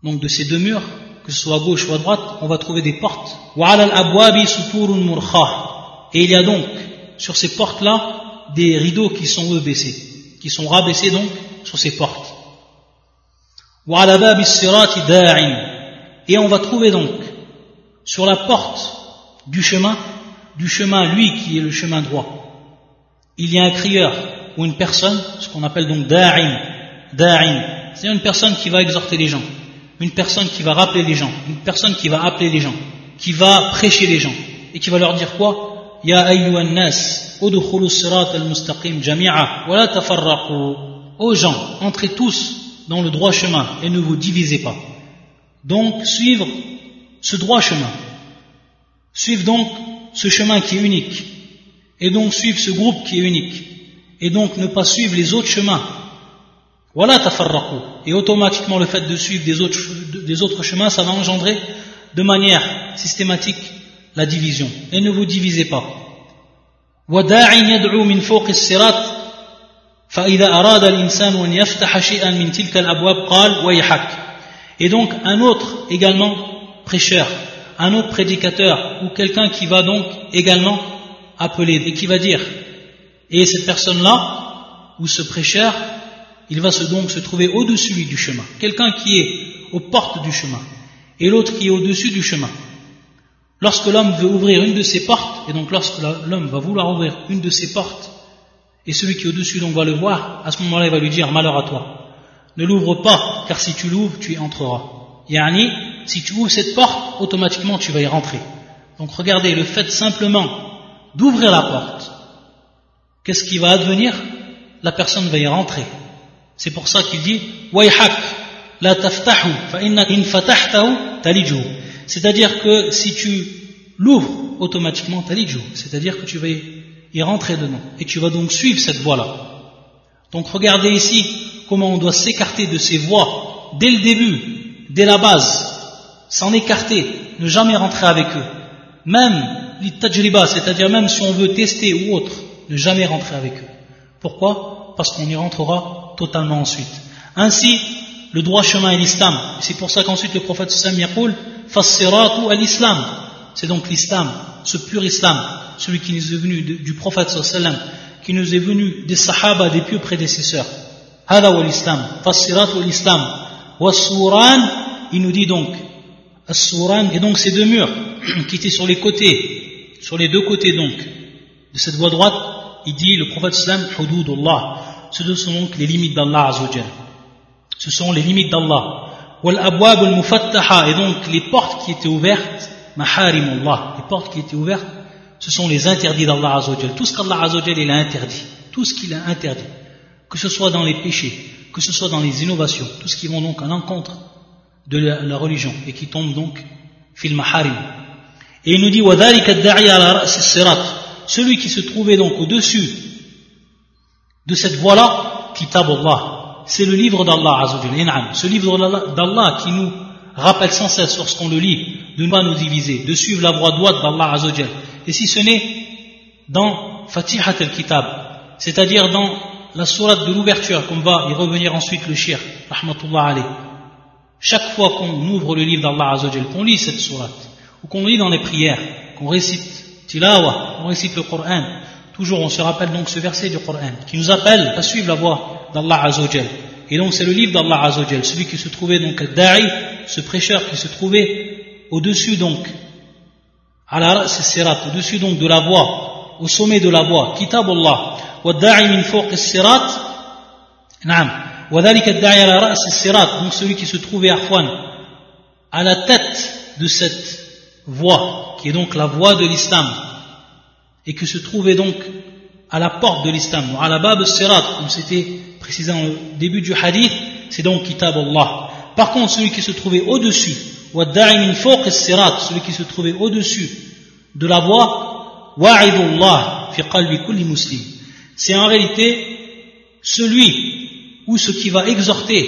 [0.04, 0.82] donc de ces deux murs,
[1.26, 3.36] que ce soit à gauche ou à droite, on va trouver des portes.
[6.14, 6.66] Et il y a donc
[7.18, 11.30] sur ces portes-là des rideaux qui sont eux baissés, qui sont rabaissés donc
[11.64, 12.34] sur ces portes.
[16.28, 17.12] Et on va trouver donc
[18.06, 18.80] sur la porte
[19.48, 19.98] du chemin
[20.60, 22.28] du chemin, lui qui est le chemin droit,
[23.38, 24.14] il y a un crieur
[24.58, 26.60] ou une personne, ce qu'on appelle donc da'im,
[27.14, 27.64] da'im,
[27.96, 29.42] c'est une personne qui va exhorter les gens,
[30.02, 32.74] une personne qui va rappeler les gens, une personne qui va appeler les gens,
[33.18, 34.34] qui va prêcher les gens,
[34.74, 36.02] et qui va leur dire quoi?
[36.04, 37.40] Ya ayyuhan nas,
[37.90, 40.76] sirat al-mustaqim jami'a, wa la tafarraqu.
[41.18, 44.76] Ô gens, entrez tous dans le droit chemin et ne vous divisez pas.
[45.64, 46.48] Donc, suivre
[47.22, 47.92] ce droit chemin.
[49.14, 49.68] Suivre donc
[50.14, 51.24] ce chemin qui est unique,
[52.00, 53.64] et donc suivre ce groupe qui est unique,
[54.22, 55.82] et donc ne pas suivre les autres chemins.
[56.96, 57.76] Voilà tafarraqu.
[58.06, 59.80] Et automatiquement, le fait de suivre des autres,
[60.26, 61.58] des autres chemins, ça va engendrer
[62.16, 62.62] de manière
[62.96, 63.62] systématique
[64.16, 64.70] la division.
[64.92, 65.84] Et ne vous divisez pas.
[74.80, 76.36] Et donc un autre également
[76.86, 77.28] prêcheur
[77.80, 80.80] un autre prédicateur ou quelqu'un qui va donc également
[81.40, 82.42] appeler et qui va dire.
[83.30, 85.74] Et cette personne-là ou ce prêcheur
[86.52, 88.44] il va donc se trouver au-dessus du chemin.
[88.60, 89.30] Quelqu'un qui est
[89.72, 90.60] aux portes du chemin
[91.20, 92.50] et l'autre qui est au-dessus du chemin.
[93.62, 97.18] Lorsque l'homme veut ouvrir une de ses portes et donc lorsque l'homme va vouloir ouvrir
[97.30, 98.10] une de ses portes
[98.86, 101.10] et celui qui est au-dessus donc va le voir à ce moment-là il va lui
[101.10, 102.12] dire malheur à toi.
[102.58, 104.82] Ne l'ouvre pas car si tu l'ouvres tu y entreras
[105.30, 108.40] yani si tu ouvres cette porte automatiquement tu vas y rentrer
[108.98, 110.48] donc regardez le fait simplement
[111.16, 112.12] d'ouvrir la porte
[113.30, 114.16] qu'est-ce qui va advenir?
[114.82, 115.84] La personne va y rentrer.
[116.58, 117.40] C'est pour ça qu'il dit
[117.72, 118.12] Wayhak,
[118.82, 119.52] la taftahu,
[121.22, 121.62] talijhu.
[122.08, 123.48] C'est-à-dire que si tu
[124.00, 126.48] l'ouvres automatiquement talijhu, c'est-à-dire que tu vas
[127.14, 129.28] y rentrer dedans et tu vas donc suivre cette voie-là.
[130.32, 131.24] Donc regardez ici
[131.68, 135.69] comment on doit s'écarter de ces voies dès le début, dès la base,
[136.30, 137.06] s'en écarter,
[137.40, 138.46] ne jamais rentrer avec eux.
[139.06, 139.44] Même
[139.82, 142.32] l'ittajriba, c'est-à-dire même si on veut tester ou autre,
[142.70, 143.68] ne jamais rentrer avec eux.
[144.22, 144.94] Pourquoi?
[144.96, 146.88] Parce qu'on y rentrera totalement ensuite.
[147.36, 147.80] Ainsi,
[148.32, 149.36] le droit chemin est l'islam.
[149.62, 151.34] C'est pour ça qu'ensuite le prophète sallam yaqul
[151.68, 152.98] fassiratu al-islam.
[153.56, 154.30] C'est donc l'islam,
[154.64, 155.38] ce pur islam,
[155.78, 157.76] celui qui nous est venu du prophète sallam,
[158.24, 160.66] qui nous est venu des sahaba, des pieux prédécesseurs.
[161.28, 163.22] Hada wa l'islam, fassiratu al-islam.
[163.80, 163.92] Wa
[165.12, 165.70] il nous dit donc,
[166.50, 167.90] as-suran, et donc ces deux murs
[168.48, 170.98] qui étaient sur les côtés, sur les deux côtés donc,
[171.74, 172.34] de cette voie droite,
[172.86, 175.10] il dit, le prophète sallam, hududullah.
[175.12, 176.84] Ce sont donc les limites d'Allah azawajal.
[177.78, 179.06] Ce sont les limites d'Allah.
[179.44, 184.40] Wal abwab al mufattaha, et donc les portes qui étaient ouvertes, maharimullah, les portes qui
[184.40, 184.86] étaient ouvertes,
[185.40, 186.96] ce sont les interdits d'Allah azawajal.
[186.96, 189.70] Tout ce qu'Allah azawajal il a interdit, tout ce qu'il a interdit,
[190.30, 191.34] que ce soit dans les péchés,
[191.74, 194.14] que ce soit dans les innovations, tout ce qui vont donc à l'encontre
[194.90, 196.64] de la, religion et qui tombe donc
[197.14, 197.76] fil maharim.
[198.66, 199.04] Et il nous dit
[201.28, 202.90] celui qui se trouvait donc au-dessus
[204.48, 208.30] de cette voie-là, Kitabullah, c'est le livre d'Allah Azzawajal.
[208.34, 208.78] Ce livre
[209.16, 209.92] d'Allah qui nous
[210.36, 213.72] rappelle sans cesse lorsqu'on le lit de ne pas nous diviser, de suivre la voie
[213.72, 214.70] droite d'Allah Azzawajal.
[215.06, 215.62] Et si ce n'est
[216.48, 218.06] dans Fatihat al-Kitab,
[218.58, 219.36] c'est-à-dire dans
[219.76, 223.44] la sourate de l'ouverture, qu'on va y revenir ensuite le shir, rahmatullah alayh.
[224.40, 226.18] Chaque fois qu'on ouvre le livre d'Allah
[226.54, 227.50] qu'on lit cette sourate,
[227.84, 228.80] ou qu'on lit dans les prières,
[229.18, 231.64] qu'on récite tilawa, on récite le Coran,
[232.14, 235.16] toujours on se rappelle donc ce verset du Coran qui nous appelle à suivre la
[235.16, 236.46] voie d'Allah Azzawajal.
[236.90, 239.70] Et donc c'est le livre d'Allah Azzawajal, celui qui se trouvait donc Da'i,
[240.08, 242.66] ce prêcheur qui se trouvait au-dessus donc,
[243.90, 248.18] à la sirat, au-dessus donc de la voie, au sommet de la voie, Kitab Allah,
[248.44, 249.04] wa da'i min
[249.36, 249.88] sirat
[251.72, 254.68] donc celui qui se trouvait Arfwan,
[255.72, 257.46] à la tête de cette
[257.86, 259.88] voie, qui est donc la voie de l'islam,
[261.06, 261.96] et que se trouvait donc
[262.70, 265.26] à la porte de l'islam, à la bab sirat, comme c'était
[265.60, 267.12] précisé le début du hadith,
[267.50, 268.70] c'est donc Kitab Allah.
[268.96, 270.56] Par contre, celui qui se trouvait au-dessus,
[270.94, 273.70] celui qui se trouvait au-dessus
[274.36, 275.56] de la voie,
[278.36, 279.38] c'est en réalité
[280.02, 280.89] celui
[281.30, 282.44] ou ce qui va exhorter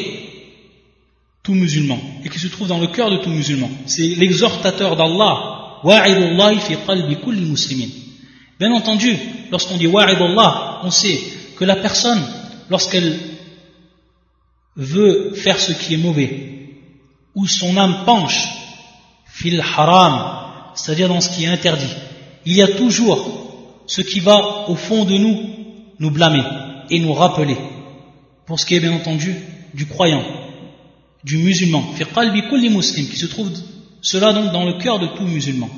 [1.43, 3.69] tout musulman et qui se trouve dans le cœur de tout musulman.
[3.85, 5.59] C'est l'exhortateur d'Allah
[8.59, 9.17] Bien entendu,
[9.51, 11.19] lorsqu'on dit wa'idullah, on sait
[11.57, 12.21] que la personne,
[12.69, 13.19] lorsqu'elle
[14.75, 16.69] veut faire ce qui est mauvais,
[17.35, 18.47] ou son âme penche
[19.25, 21.93] fil haram, c'est-à-dire dans ce qui est interdit,
[22.45, 25.39] il y a toujours ce qui va au fond de nous
[25.99, 26.43] nous blâmer
[26.89, 27.57] et nous rappeler,
[28.51, 29.33] pour ce qui est bien entendu
[29.73, 30.25] du croyant,
[31.23, 33.49] du musulman, qui se trouve
[34.01, 35.69] cela donc dans le cœur de tout musulman.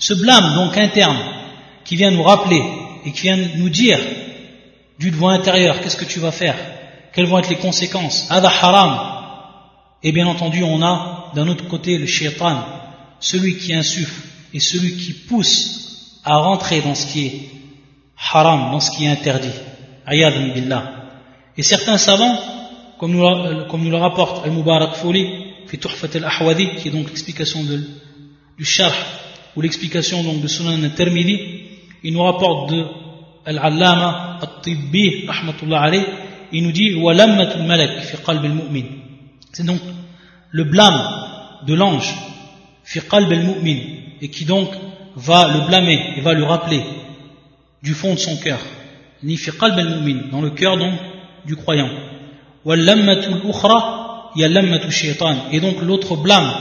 [0.00, 1.18] Ce blâme donc interne
[1.84, 2.60] qui vient nous rappeler
[3.04, 4.00] et qui vient nous dire
[4.98, 6.56] du devant intérieur qu'est-ce que tu vas faire,
[7.12, 8.98] quelles vont être les conséquences, ada haram.
[10.02, 12.56] Et bien entendu, on a d'un autre côté le shaitan,
[13.20, 14.20] celui qui insuffle
[14.52, 17.50] et celui qui pousse à rentrer dans ce qui est
[18.32, 19.54] haram, dans ce qui est interdit.
[20.04, 20.95] Ayadan billah.
[21.58, 22.38] Et certains savants,
[22.98, 25.26] comme nous, le rapporte Al-Mubarak Fouli,
[26.14, 28.94] al-Ahwadi, qui est donc l'explication du Sharh,
[29.56, 31.38] ou l'explication donc de Sunan al-Tirmidhi,
[32.02, 32.84] il nous rapporte de
[33.46, 35.90] Al-Allama At-Tibbi, rahmatullah
[36.52, 36.94] il nous dit
[37.66, 38.84] malak fi qalb al-mu'min.
[39.52, 39.80] C'est donc
[40.50, 41.00] le blâme
[41.66, 42.14] de l'ange
[42.84, 43.78] fi qalb al-mu'min
[44.20, 44.68] et qui donc
[45.16, 46.82] va le blâmer et va le rappeler
[47.82, 48.60] du fond de son cœur.
[49.22, 50.92] Ni fi qalb al-mu'min, dans le cœur donc
[51.46, 51.88] du croyant.
[55.52, 56.52] Et donc l'autre blâme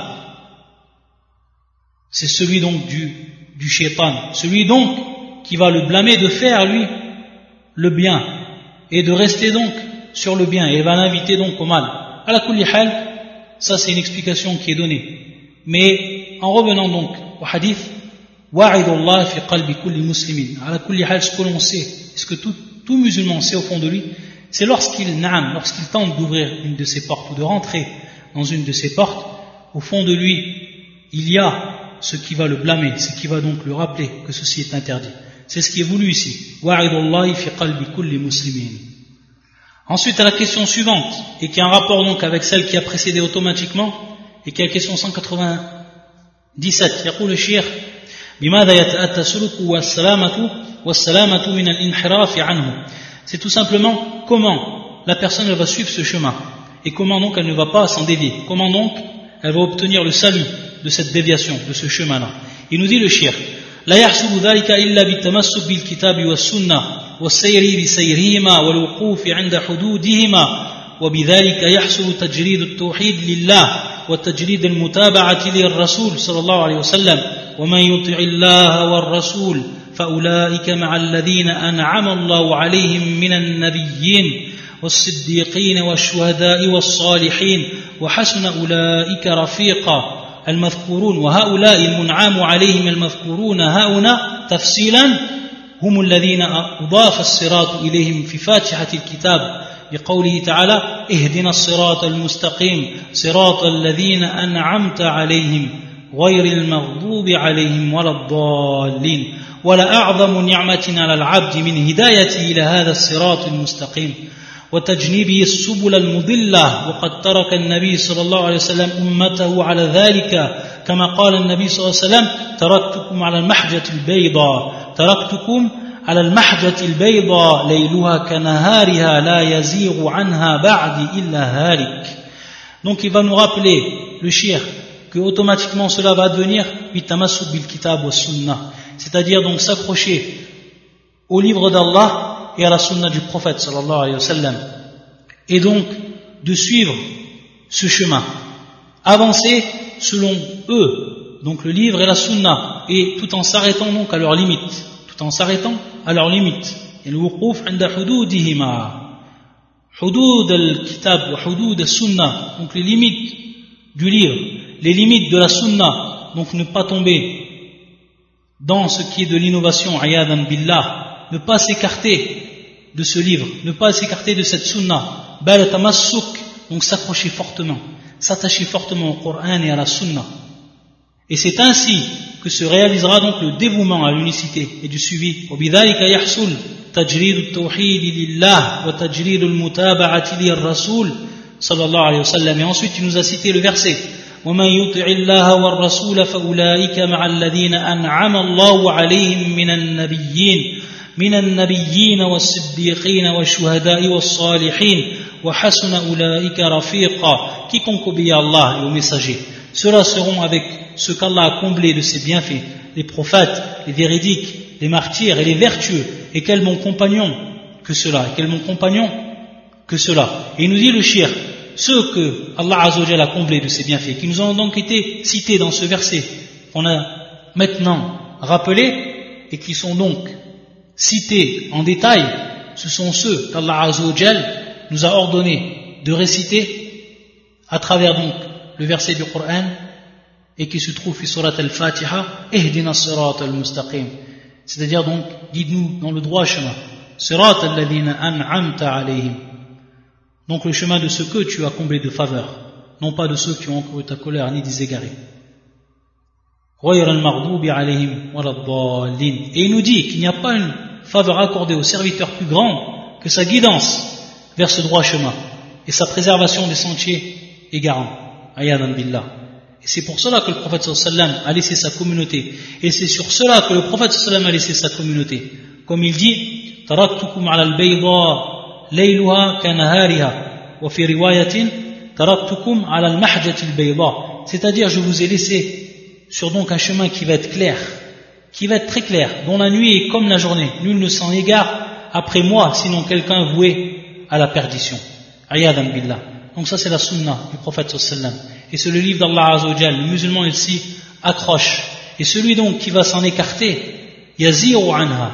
[2.15, 3.11] c'est celui donc du,
[3.57, 4.97] du shaitan, celui donc
[5.43, 6.85] qui va le blâmer de faire lui
[7.73, 8.23] le bien
[8.89, 9.73] et de rester donc
[10.13, 11.83] sur le bien et va l'inviter donc au mal.
[12.25, 12.41] Hal,
[13.59, 15.19] ça c'est une explication qui est donnée.
[15.65, 17.91] Mais en revenant donc au hadith,
[21.21, 22.55] ce que l'on sait, ce que tout,
[22.85, 24.03] tout musulman sait au fond de lui,
[24.50, 27.86] c'est lorsqu'il na'am, lorsqu'il tente d'ouvrir une de ses portes ou de rentrer
[28.34, 29.26] dans une de ses portes,
[29.74, 30.68] au fond de lui,
[31.12, 34.32] il y a ce qui va le blâmer, ce qui va donc lui rappeler que
[34.32, 35.08] ceci est interdit.
[35.46, 36.56] C'est ce qui est voulu ici.
[39.88, 42.82] Ensuite, à la question suivante, et qui a un rapport donc avec celle qui a
[42.82, 43.92] précédé automatiquement,
[44.46, 47.06] et qui est la question 197.
[47.06, 47.64] يقول الشيخ
[48.40, 50.50] بماذا يتأتى سلوك والسلامة
[50.84, 52.86] والسلامة من الانحراف عنه
[53.26, 56.34] C'est tout simplement comment la personne va suivre ce chemin
[56.84, 58.32] et comment donc elle ne va pas s'en dévier.
[58.48, 58.92] Comment donc
[59.42, 60.44] elle va obtenir le salut
[60.84, 62.30] de cette déviation, de ce chemin-là.
[62.70, 63.32] Il nous dit le shir,
[63.86, 66.82] لا يحصل ذلك إلا بالتمسك بالكتاب والسنة
[67.20, 70.66] والسير بسيرهما والوقوف عند حدودهما
[71.00, 77.20] وبذلك يحصل تجريد التوحيد لله وتجريد المتابعة للرسول صلى الله عليه وسلم
[77.58, 79.62] ومن يطع الله والرسول
[79.95, 87.69] فأولئك مع الذين أنعم الله عليهم من النبيين والصديقين والشهداء والصالحين
[88.01, 90.25] وحسن أولئك رفيقا.
[90.47, 95.19] المذكورون وهؤلاء المنعم عليهم المذكورون هؤلاء تفصيلا
[95.81, 96.41] هم الذين
[96.81, 105.69] أضاف الصراط إليهم في فاتحة الكتاب بقوله تعالى اهدنا الصراط المستقيم صراط الذين أنعمت عليهم
[106.13, 109.33] غير المغضوب عليهم ولا الضالين
[109.63, 114.13] ولا أعظم نعمة على العبد من هدايته إلى هذا الصراط المستقيم.
[114.71, 120.55] وتجنيبه السبل المضلة وقد ترك النبي صلى الله عليه وسلم أمته على ذلك.
[120.87, 122.27] كما قال النبي صلى الله عليه وسلم
[122.59, 125.69] تركتكم على المحجة البيضاء تركتكم
[126.07, 132.05] على المحجة البيضاء ليلها كنهارها لا يزيغ عنها بعد إلا هالك.
[132.83, 133.81] Donc il va nous rappeler,
[134.21, 134.59] le shir,
[135.15, 140.41] que automatiquement cela va devenir bil kitab wa sunnah, c'est-à-dire donc s'accrocher
[141.29, 144.55] au livre d'Allah et à la sunna du prophète sallallahu alayhi wa sallam.
[145.47, 145.85] Et donc
[146.43, 146.93] de suivre
[147.69, 148.21] ce chemin.
[149.05, 149.63] Avancer
[149.99, 150.35] selon
[150.67, 154.85] eux, donc le livre et la sunna, et tout en s'arrêtant donc à leurs limites.
[155.07, 156.75] Tout en s'arrêtant à leurs limites.
[162.59, 163.33] Donc les limites
[163.95, 166.32] du livre, les limites de la sunna.
[166.34, 167.46] Donc ne pas tomber
[168.60, 172.42] dans ce qui est de l'innovation, ayadan billah, ne pas s'écarter
[172.94, 175.38] de ce livre, ne pas s'écarter de cette sunna,
[176.70, 177.78] donc s'accrocher fortement,
[178.18, 180.24] s'attacher fortement au Coran et à la sunna.
[181.28, 182.02] Et c'est ainsi
[182.42, 185.48] que se réalisera donc le dévouement à l'unicité et du suivi.
[186.94, 191.10] تجريد التوحيد لله وتجريد المتابعة للرسول
[191.60, 193.96] صلى الله عليه وسلم et ensuite il nous a cité le verset
[194.45, 200.81] ومن يطع الله والرسول فأولئك مع الذين أنعم الله عليهم من النبيين
[201.17, 209.39] من النبيين والصديقين والشهداء والصالحين وحسن أولئك رفيقا quiconque obéit à Allah et aux messagers
[209.73, 210.03] ceux-là
[210.43, 210.63] avec
[210.95, 212.63] ce qu'Allah a comblé de ses bienfaits
[212.95, 217.33] les prophètes, les véridiques, les martyrs et les vertueux et quel bon compagnon
[217.83, 219.09] que cela, et quel bon compagnon
[219.87, 220.29] que cela.
[220.57, 221.29] Et il nous dit le shir,
[221.75, 225.57] ceux que Allah Azzawajal a comblés de ses bienfaits, qui nous ont donc été cités
[225.57, 226.23] dans ce verset,
[226.73, 227.05] qu'on a
[227.55, 229.15] maintenant rappelé,
[229.51, 230.29] et qui sont donc
[230.95, 232.25] cités en détail,
[232.75, 234.45] ce sont ceux qu'Allah Azzawajal
[234.91, 236.85] nous a ordonné de réciter
[237.69, 238.33] à travers donc
[238.77, 239.63] le verset du Coran
[240.57, 244.05] et qui se trouve sur surat al-Fatiha Ihdina sirat al-mustaqim.
[244.65, 246.73] C'est-à-dire donc guide-nous dans le droit chemin.
[247.17, 249.35] Sirat alladhina an'amta alayhim
[250.47, 252.47] donc le chemin de ceux que tu as comblé de faveur
[253.01, 255.11] non pas de ceux qui ont encouru ta colère ni des égarés
[256.83, 256.87] Et
[259.63, 260.73] il nous dit qu'il n'y a pas une
[261.03, 262.77] faveur accordée au serviteur plus grande
[263.21, 264.03] que sa guidance
[264.57, 265.33] vers ce droit chemin
[265.87, 267.37] et sa préservation des sentiers
[267.71, 268.51] égarants.
[268.55, 269.23] Ayadan billah.
[269.81, 272.53] Et c'est pour cela que le prophète sallam a laissé sa communauté.
[272.81, 275.51] Et c'est sur cela que le prophète sallam a laissé sa communauté.
[275.85, 276.85] Comme il dit,
[284.45, 285.85] C'est-à-dire, je vous ai laissé
[286.29, 287.77] sur donc un chemin qui va être clair,
[288.51, 290.69] qui va être très clair, dont la nuit est comme la journée.
[290.83, 294.97] Nul ne s'en égare après moi, sinon quelqu'un voué à la perdition.
[295.49, 296.19] Ayadan billah.
[296.55, 298.33] Donc ça c'est la sunna du prophète sallam.
[298.71, 299.97] Et c'est le livre d'Allah Azzawajal.
[299.97, 300.81] Le musulman s'y
[301.21, 301.83] accroche.
[302.17, 305.31] Et celui donc qui va s'en écarter, yaziru anha.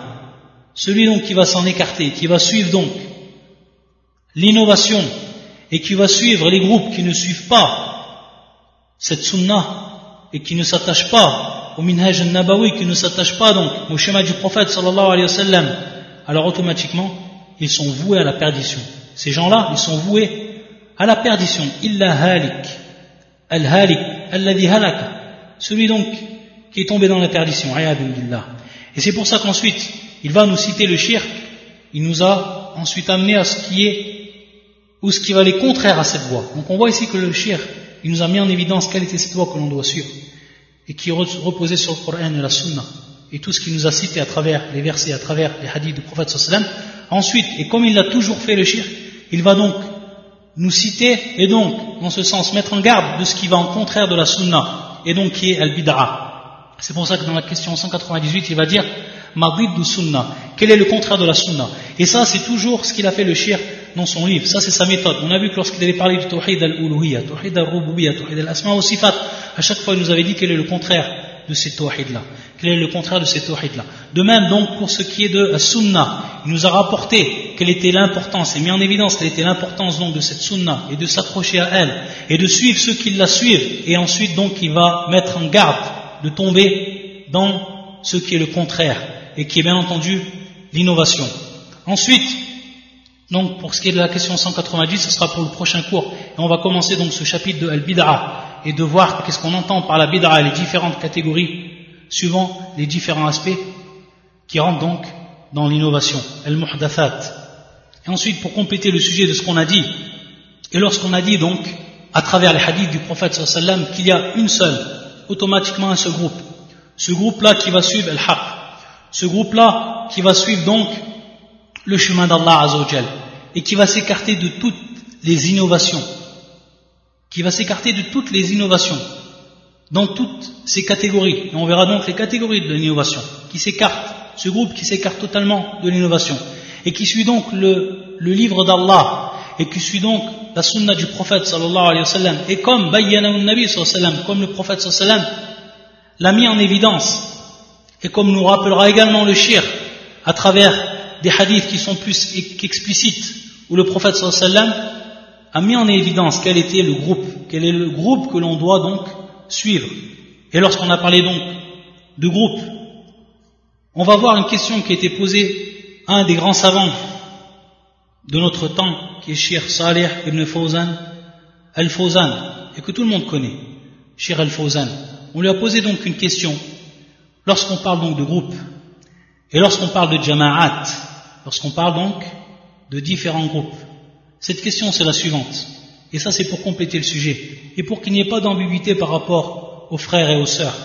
[0.73, 2.89] Celui donc qui va s'en écarter, qui va suivre donc
[4.35, 5.03] l'innovation
[5.71, 7.87] et qui va suivre les groupes qui ne suivent pas
[8.97, 9.65] cette sunna
[10.33, 14.23] et qui ne s'attache pas au minhaj al-nabawi, qui ne s'attache pas donc au schéma
[14.23, 15.61] du prophète sallallahu alayhi wa
[16.27, 17.13] alors automatiquement,
[17.59, 18.79] ils sont voués à la perdition.
[19.15, 20.29] Ces gens-là, ils sont voués
[20.97, 21.63] à la perdition.
[21.83, 22.67] Illa halik,
[23.49, 23.99] al-halik,
[24.31, 25.09] alladhi halaka.
[25.59, 26.05] Celui donc
[26.71, 27.69] qui est tombé dans la perdition.
[27.77, 31.27] Et c'est pour ça qu'ensuite, il va nous citer le shirk.
[31.93, 34.20] Il nous a ensuite amené à ce qui est,
[35.01, 36.43] ou ce qui va aller contraire à cette voie.
[36.55, 37.61] Donc on voit ici que le shirk,
[38.03, 40.07] il nous a mis en évidence quelle était cette voie que l'on doit suivre
[40.87, 42.83] et qui reposait sur le Coran et la Sunna
[43.31, 45.95] et tout ce qu'il nous a cité à travers les versets, à travers les hadiths
[45.95, 46.65] du prophète sallam.
[47.09, 48.87] Ensuite, et comme il l'a toujours fait le shirk,
[49.31, 49.73] il va donc
[50.57, 53.67] nous citer et donc, en ce sens, mettre en garde de ce qui va en
[53.73, 56.75] contraire de la Sunna et donc qui est al-bid'a.
[56.79, 58.83] C'est pour ça que dans la question 198, il va dire
[59.35, 60.35] Madrid du Sunna.
[60.57, 61.69] Quel est le contraire de la Sunna?
[61.99, 63.61] Et ça, c'est toujours ce qu'il a fait le shirk
[63.95, 64.47] dans son livre.
[64.47, 65.17] Ça, c'est sa méthode.
[65.23, 68.81] On a vu que lorsqu'il avait parlé du Tawhid al-Uluhiyya, Tawhid al-Rububiyya, Tawhid al-Asma wa
[68.81, 69.13] Sifat,
[69.55, 71.09] à chaque fois, il nous avait dit quel est le contraire
[71.47, 72.21] de ces Tawhid-là.
[72.59, 73.83] Quel est le contraire de ces Tawhid-là.
[74.13, 77.69] De même, donc, pour ce qui est de la Sunna, il nous a rapporté quelle
[77.69, 81.05] était l'importance, et mis en évidence quelle était l'importance donc de cette Sunna, et de
[81.05, 81.93] s'accrocher à elle,
[82.29, 85.85] et de suivre ceux qui la suivent, et ensuite, donc, il va mettre en garde
[86.23, 89.01] de tomber dans ce qui est le contraire,
[89.37, 90.21] et qui est bien entendu
[90.73, 91.25] l'innovation.
[91.85, 92.29] Ensuite,
[93.31, 96.13] donc, pour ce qui est de la question 190, ce sera pour le prochain cours.
[96.13, 99.81] Et on va commencer donc ce chapitre de Al-Bid'a et de voir qu'est-ce qu'on entend
[99.83, 101.71] par la Bid'a, les différentes catégories,
[102.09, 103.57] suivant les différents aspects
[104.49, 105.05] qui rentrent donc
[105.53, 107.19] dans l'innovation, Al-Muhdathat.
[108.05, 109.85] Et ensuite, pour compléter le sujet de ce qu'on a dit,
[110.73, 111.59] et lorsqu'on a dit donc,
[112.13, 114.77] à travers les hadiths du prophète sallam, qu'il y a une seule,
[115.29, 116.37] automatiquement un seul groupe.
[116.97, 118.39] Ce groupe-là qui va suivre Al-Haq.
[119.11, 120.89] Ce groupe-là qui va suivre donc
[121.85, 123.05] le chemin d'Allah Azzawajal
[123.55, 124.75] et qui va s'écarter de toutes
[125.23, 126.01] les innovations,
[127.29, 128.99] qui va s'écarter de toutes les innovations
[129.91, 131.49] dans toutes ces catégories.
[131.51, 133.21] Et on verra donc les catégories de l'innovation
[133.51, 136.37] qui s'écartent, ce groupe qui s'écarte totalement de l'innovation
[136.85, 140.23] et qui suit donc le, livre d'Allah et qui suit donc
[140.55, 144.81] la sunna du prophète sallallahu alayhi wa et comme bayyana nabi sallallahu comme le prophète
[144.81, 145.25] sallallahu
[146.19, 147.19] l'a mis en évidence
[148.03, 149.63] et comme nous rappellera également le shir
[150.25, 150.90] à travers
[151.23, 153.35] des hadiths qui sont plus explicites,
[153.69, 154.73] où le prophète sallam
[155.53, 158.79] a mis en évidence quel était le groupe, quel est le groupe que l'on doit
[158.79, 159.07] donc
[159.49, 159.87] suivre.
[160.53, 161.41] Et lorsqu'on a parlé donc
[162.17, 162.59] de groupe,
[163.93, 166.91] on va voir une question qui a été posée à un des grands savants
[168.27, 170.87] de notre temps, qui est Shir Salih ibn Fawzan
[171.75, 172.29] al-Fawzan,
[172.77, 173.55] et que tout le monde connaît,
[174.17, 174.87] Shir al-Fawzan.
[175.33, 176.53] On lui a posé donc une question,
[177.45, 178.53] lorsqu'on parle donc de groupe,
[179.51, 180.83] et lorsqu'on parle de jama'at,
[181.45, 182.23] lorsqu'on parle donc
[182.89, 183.73] de différents groupes.
[184.39, 185.67] Cette question, c'est la suivante.
[186.13, 187.37] Et ça, c'est pour compléter le sujet.
[187.77, 190.75] Et pour qu'il n'y ait pas d'ambiguïté par rapport aux frères et aux sœurs.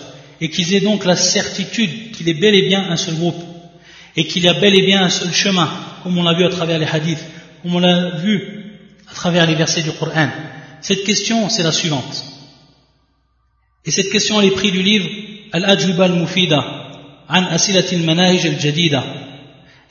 [0.41, 3.43] Et qu'ils aient donc la certitude qu'il est bel et bien un seul groupe.
[4.15, 5.71] Et qu'il y a bel et bien un seul chemin,
[6.03, 7.25] comme on l'a vu à travers les hadiths,
[7.63, 8.65] comme on l'a vu
[9.11, 10.29] à travers les versets du Coran.
[10.81, 12.25] Cette question, c'est la suivante.
[13.85, 15.09] Et cette question, elle est prise du livre
[15.53, 16.59] Al-Ajwiba al-Mufida,
[17.29, 19.05] An Asilat al-Manahij al-Jadida,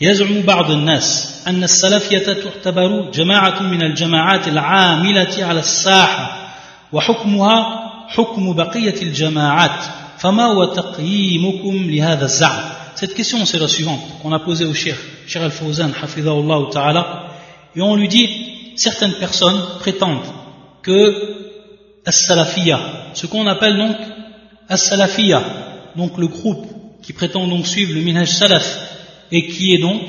[0.02, 6.52] يزعم بعض الناس أن السلفية تعتبر جماعة من الجماعات العاملة على الساحة
[6.94, 9.84] وحكمها حكم بقية الجماعات
[10.18, 14.96] فما هو تقييمكم لهذا الزعم Cette question c'est la suivante qu'on a posée au Cheikh,
[15.28, 17.28] Cheikh Al-Fawzan, Hafidahullah Ta'ala,
[17.76, 18.30] et on lui dit,
[18.78, 20.24] certaines personnes prétendent
[20.82, 21.14] que
[22.06, 22.80] As-Salafiyya,
[23.14, 23.98] ce qu'on appelle donc
[24.70, 25.44] As-Salafiyya,
[25.98, 26.68] donc le groupe
[27.04, 28.66] qui prétend donc suivre le minhaj salaf,
[29.32, 30.02] et qui est donc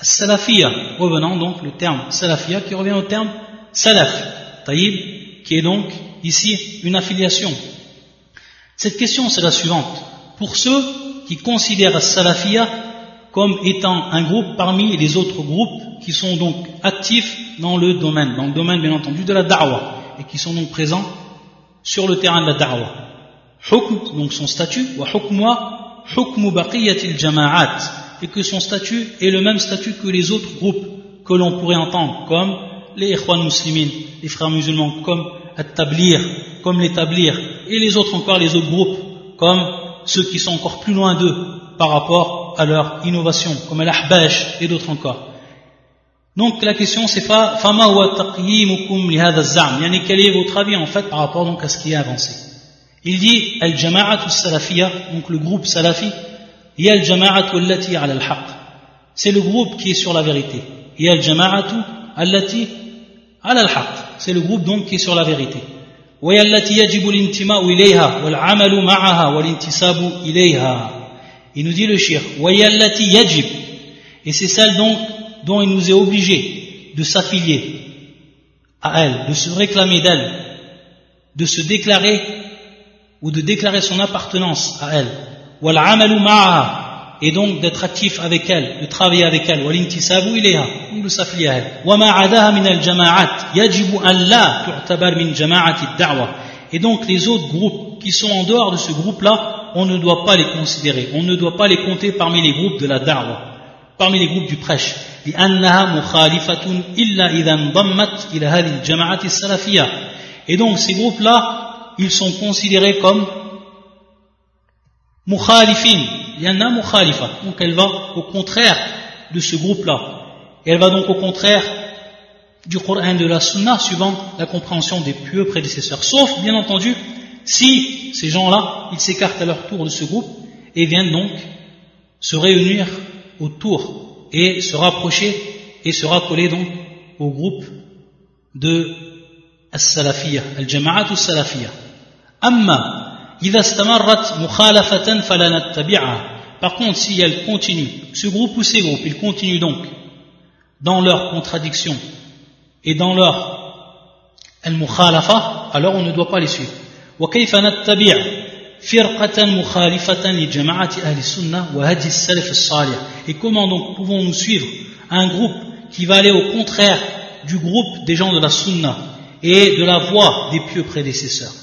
[0.00, 3.30] salafia, revenant donc le terme salafia qui revient au terme
[3.72, 5.86] salaf, taïb, qui est donc
[6.22, 7.50] ici une affiliation.
[8.76, 10.02] Cette question, c'est la suivante.
[10.38, 10.82] Pour ceux
[11.26, 12.68] qui considèrent Salafia
[13.30, 18.34] comme étant un groupe parmi les autres groupes qui sont donc actifs dans le domaine,
[18.36, 21.04] dans le domaine bien entendu de la da'wah, et qui sont donc présents
[21.82, 22.92] sur le terrain de la da'wah.
[23.70, 27.78] Hukm, donc son statut, wa hukmu baqiyatil jama'at,
[28.22, 30.86] et que son statut est le même statut que les autres groupes
[31.24, 32.56] que l'on pourrait entendre, comme
[32.96, 33.88] les ikhwan muslimin,
[34.22, 35.24] les frères musulmans, comme
[35.56, 36.20] at-tablir,
[36.62, 38.98] comme l'établir, et les autres encore, les autres groupes,
[39.36, 39.60] comme
[40.04, 41.34] ceux qui sont encore plus loin d'eux
[41.78, 45.28] par rapport à leur innovation, comme l'ahbash et d'autres encore.
[46.36, 50.56] Donc la question c'est pas fama wa taqyimukum li hadha az-zam, yani quel est votre
[50.56, 52.32] avis en fait par rapport donc à ce qui est avancé?
[53.04, 56.06] Il dit al-jama'atu salafiyya, donc le groupe salafi,
[59.14, 60.62] c'est le groupe qui est sur la vérité.
[64.18, 65.58] C'est le groupe donc qui est sur la vérité.
[71.54, 72.20] Il nous dit le shir.
[74.24, 74.98] Et c'est celle donc
[75.44, 77.80] dont il nous est obligé de s'affilier
[78.80, 80.32] à elle, de se réclamer d'elle,
[81.36, 82.20] de se déclarer
[83.20, 85.08] ou de déclarer son appartenance à elle.
[87.24, 89.62] Et donc d'être actif avec elle, de travailler avec elle.
[89.62, 91.82] ou de s'affilier à elle.
[96.72, 100.24] Et donc les autres groupes qui sont en dehors de ce groupe-là, on ne doit
[100.24, 103.42] pas les considérer, on ne doit pas les compter parmi les groupes de la da'wah,
[103.98, 104.94] parmi les groupes du prêche.
[110.48, 113.26] Et donc ces groupes-là, ils sont considérés comme
[115.26, 116.00] mukhalifin.
[116.38, 117.30] Il y en a mukhalifa.
[117.44, 118.76] Donc elle va au contraire
[119.32, 119.98] de ce groupe-là.
[120.64, 121.62] Elle va donc au contraire
[122.66, 126.04] du Coran de la Sunna suivant la compréhension des pieux prédécesseurs.
[126.04, 126.94] Sauf, bien entendu,
[127.44, 130.28] si ces gens-là, ils s'écartent à leur tour de ce groupe
[130.74, 131.30] et viennent donc
[132.20, 132.86] se réunir
[133.40, 135.34] autour et se rapprocher
[135.84, 136.66] et se raccoler donc
[137.18, 137.64] au groupe
[138.54, 138.94] de
[139.72, 141.70] As-Salafiyya, Al-Jama'at As-Salafiyya.
[142.40, 143.01] Amma,
[143.41, 146.17] idha istamarrat mukhalafatan falanattabi'a.
[146.59, 149.77] Par contre, si elle continue, ce groupe ou ces groupes, ils continuent donc
[150.81, 151.95] dans leur contradiction
[152.83, 153.35] et dans leur
[154.63, 156.71] al-mukhalafa, alors on ne doit pas les suivre.
[157.19, 158.15] وكيف نتبع
[158.81, 164.67] فرقة مخالفة لجماعة أهل السنة وهدي السلف الصالح et comment donc pouvons-nous suivre
[165.09, 165.55] un groupe
[165.91, 166.99] qui va aller au contraire
[167.47, 168.95] du groupe des gens de la sunna
[169.41, 171.53] et de la voie des pieux prédécesseurs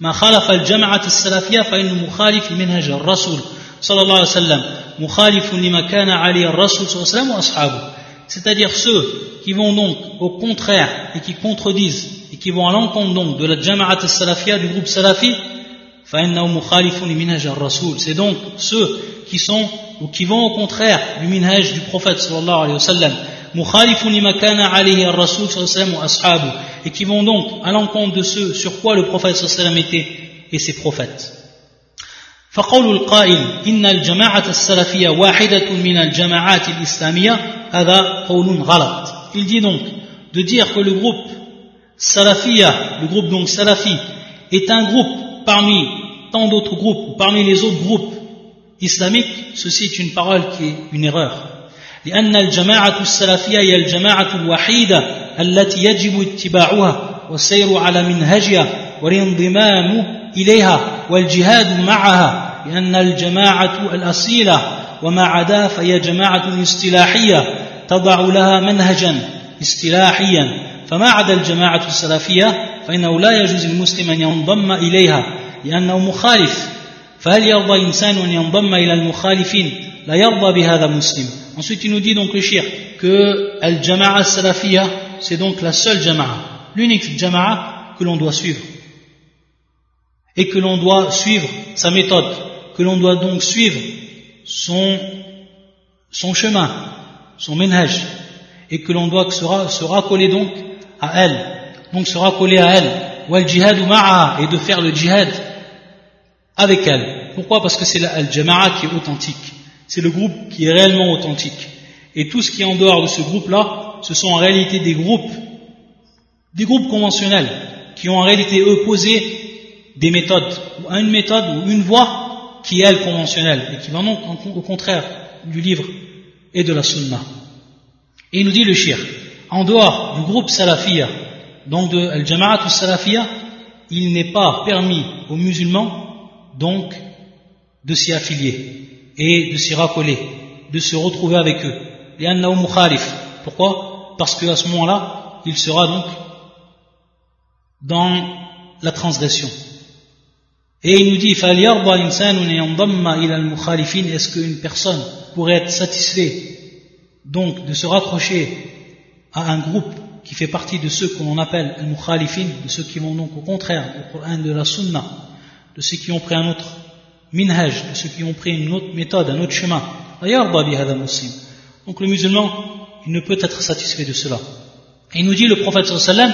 [0.00, 3.38] ما خالف الجماعة السلفية فإنه مخالف منهج الرسول
[3.80, 4.62] صلى الله عليه وسلم
[4.98, 7.80] مخالف لما كان عليه الرسول صلى الله عليه وسلم وأصحابه
[8.28, 13.14] c'est-à-dire ceux qui vont donc au contraire et qui contredisent et qui vont à l'encontre
[13.14, 15.34] donc de la jama'at al-salafiyya du groupe salafi
[17.98, 19.68] c'est donc ceux qui sont
[20.00, 23.12] ou qui vont au contraire du minhaj du prophète sallallahu alayhi wa sallam
[26.84, 29.92] et qui vont donc à l'encontre de ceux sur quoi le prophète sallallahu alayhi wa
[29.92, 30.06] sallam était
[30.52, 31.32] et ses prophètes
[32.56, 37.32] فقول القائل إن الجماعة السلفية واحدة من الجماعات الإسلامية
[37.70, 39.80] هذا قول غلط il dit donc
[40.32, 41.26] de dire que le groupe
[41.98, 43.96] Salafia, le groupe donc Salafi,
[44.52, 45.86] est un groupe parmi
[46.30, 48.14] tant d'autres groupes, parmi les autres groupes
[48.80, 51.32] islamiques, ceci est une parole qui est une erreur.
[52.06, 58.67] لأن الجماعة السلفية هي الجماعة الوحيدة التي يجب اتباعها والسير على منهجها
[59.01, 60.05] والانضمام
[60.37, 60.79] إليها
[61.09, 64.61] والجهاد معها لأن الجماعة الأصيلة
[65.03, 67.43] وما عدا فهي جماعة اصطلاحية
[67.87, 69.15] تضع لها منهجا
[69.61, 70.71] اصطلاحيا.
[70.87, 75.25] فما عدا الجماعة السلفية فإنه لا يجوز المسلم أن ينضم إليها
[75.65, 76.69] لأنه مخالف.
[77.19, 79.71] فهل يرضى الإنسان أن ينضم إلى المخالفين؟
[80.07, 81.25] لا يرضى بهذا مسلم.
[81.57, 82.63] Ensuite, il nous dit donc le shir
[82.99, 84.87] que Al-Jama'a Salafiyya,
[85.21, 88.61] c'est donc la seule Jama'a, l'unique Jama'a que l'on doit suivre.
[90.35, 92.33] Et que l'on doit suivre sa méthode,
[92.75, 93.79] que l'on doit donc suivre
[94.45, 94.97] son,
[96.33, 96.69] chemin,
[97.37, 98.01] son ménage,
[98.69, 100.49] et que l'on doit se, se raccoler donc
[100.99, 101.37] à elle,
[101.93, 102.91] donc se raccoler à elle,
[103.29, 103.77] wal jihad
[104.39, 105.29] et de faire le djihad
[106.55, 107.31] avec elle.
[107.35, 107.61] Pourquoi?
[107.61, 109.53] Parce que c'est la jama'a qui est authentique,
[109.87, 111.67] c'est le groupe qui est réellement authentique.
[112.15, 114.93] Et tout ce qui est en dehors de ce groupe-là, ce sont en réalité des
[114.93, 115.31] groupes,
[116.53, 117.49] des groupes conventionnels,
[117.95, 119.21] qui ont en réalité opposé
[119.97, 124.01] des méthodes, ou une méthode ou une voie qui est elle conventionnelle, et qui va
[124.01, 124.19] donc
[124.55, 125.03] au contraire
[125.45, 125.83] du livre
[126.53, 127.19] et de la sunna.
[128.33, 128.97] Et il nous dit le shir,
[129.49, 131.07] en dehors du groupe salafia,
[131.67, 133.27] donc de Al-Jama'at salafia,
[133.89, 136.93] il n'est pas permis aux musulmans donc
[137.83, 140.17] de s'y affilier et de s'y raccoler,
[140.71, 141.75] de se retrouver avec eux.
[143.43, 143.90] Pourquoi?
[144.17, 146.05] Parce qu'à ce moment-là, il sera donc
[147.81, 148.37] dans
[148.81, 149.49] la transgression.
[150.83, 151.41] Et il nous dit est-ce
[154.33, 155.01] qu'une personne
[155.35, 156.57] pourrait être satisfait
[157.25, 158.71] donc de se raccrocher
[159.33, 159.93] à un groupe
[160.23, 163.41] qui fait partie de ceux qu'on appelle al mukhalifin de ceux qui vont donc au
[163.41, 165.03] contraire du Coran de la Sunna,
[165.75, 166.65] de ceux qui ont pris un autre
[167.31, 169.81] minhaj, de ceux qui ont pris une autre méthode, un autre chemin.
[171.87, 172.51] Donc le musulman,
[173.06, 174.38] il ne peut être satisfait de cela.
[175.14, 176.32] Et il nous dit le prophète sallallahu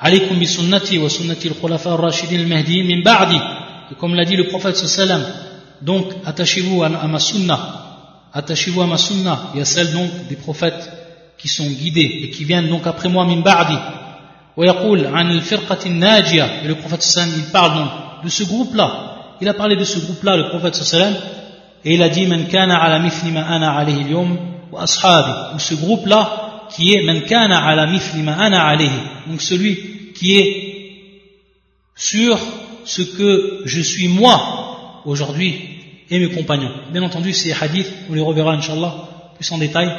[0.00, 3.38] alaykum bi sunnati wa sunnati al-khulafa ar-rashidin al-mahdiyin min ba'di.
[3.98, 5.24] Comme l'a dit le prophète sallallahu
[5.82, 7.58] donc attachez-vous à, ma sunna,
[8.32, 10.90] attachez-vous à ma sunna et à celle donc des prophètes
[11.38, 13.76] qui sont guidés et qui viennent donc après moi min ba'di.
[14.56, 17.90] ويقول عن الفرقة الناجية et le prophète sallallahu il parle donc
[18.24, 18.88] de ce groupe-là.
[19.40, 21.14] Il a parlé de ce groupe-là, le prophète sallallahu
[21.84, 24.36] et il a dit man kana ala mithli ma ana alayhi al-yawm
[24.77, 25.55] ashabi.
[25.55, 28.89] Ou ce groupe-là qui est ala mithli ma ana alayhi.
[29.27, 30.75] Donc celui qui est
[31.95, 32.37] sur
[32.85, 35.75] ce que je suis moi aujourd'hui
[36.09, 36.71] et mes compagnons.
[36.91, 38.93] Bien entendu, ces hadiths, on les reverra, inshallah,
[39.35, 39.91] plus en détail,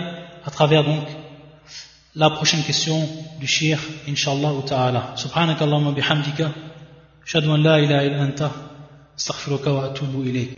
[0.44, 1.04] à travers donc
[2.14, 3.08] la prochaine question
[3.40, 5.14] du shir, inshallah ta'ala.
[5.16, 6.52] Subhanakallahumma bihamdika,
[7.24, 8.52] shadu an la ilaha illa anta,
[9.16, 10.50] astaghfiruka wa atubu ilayk.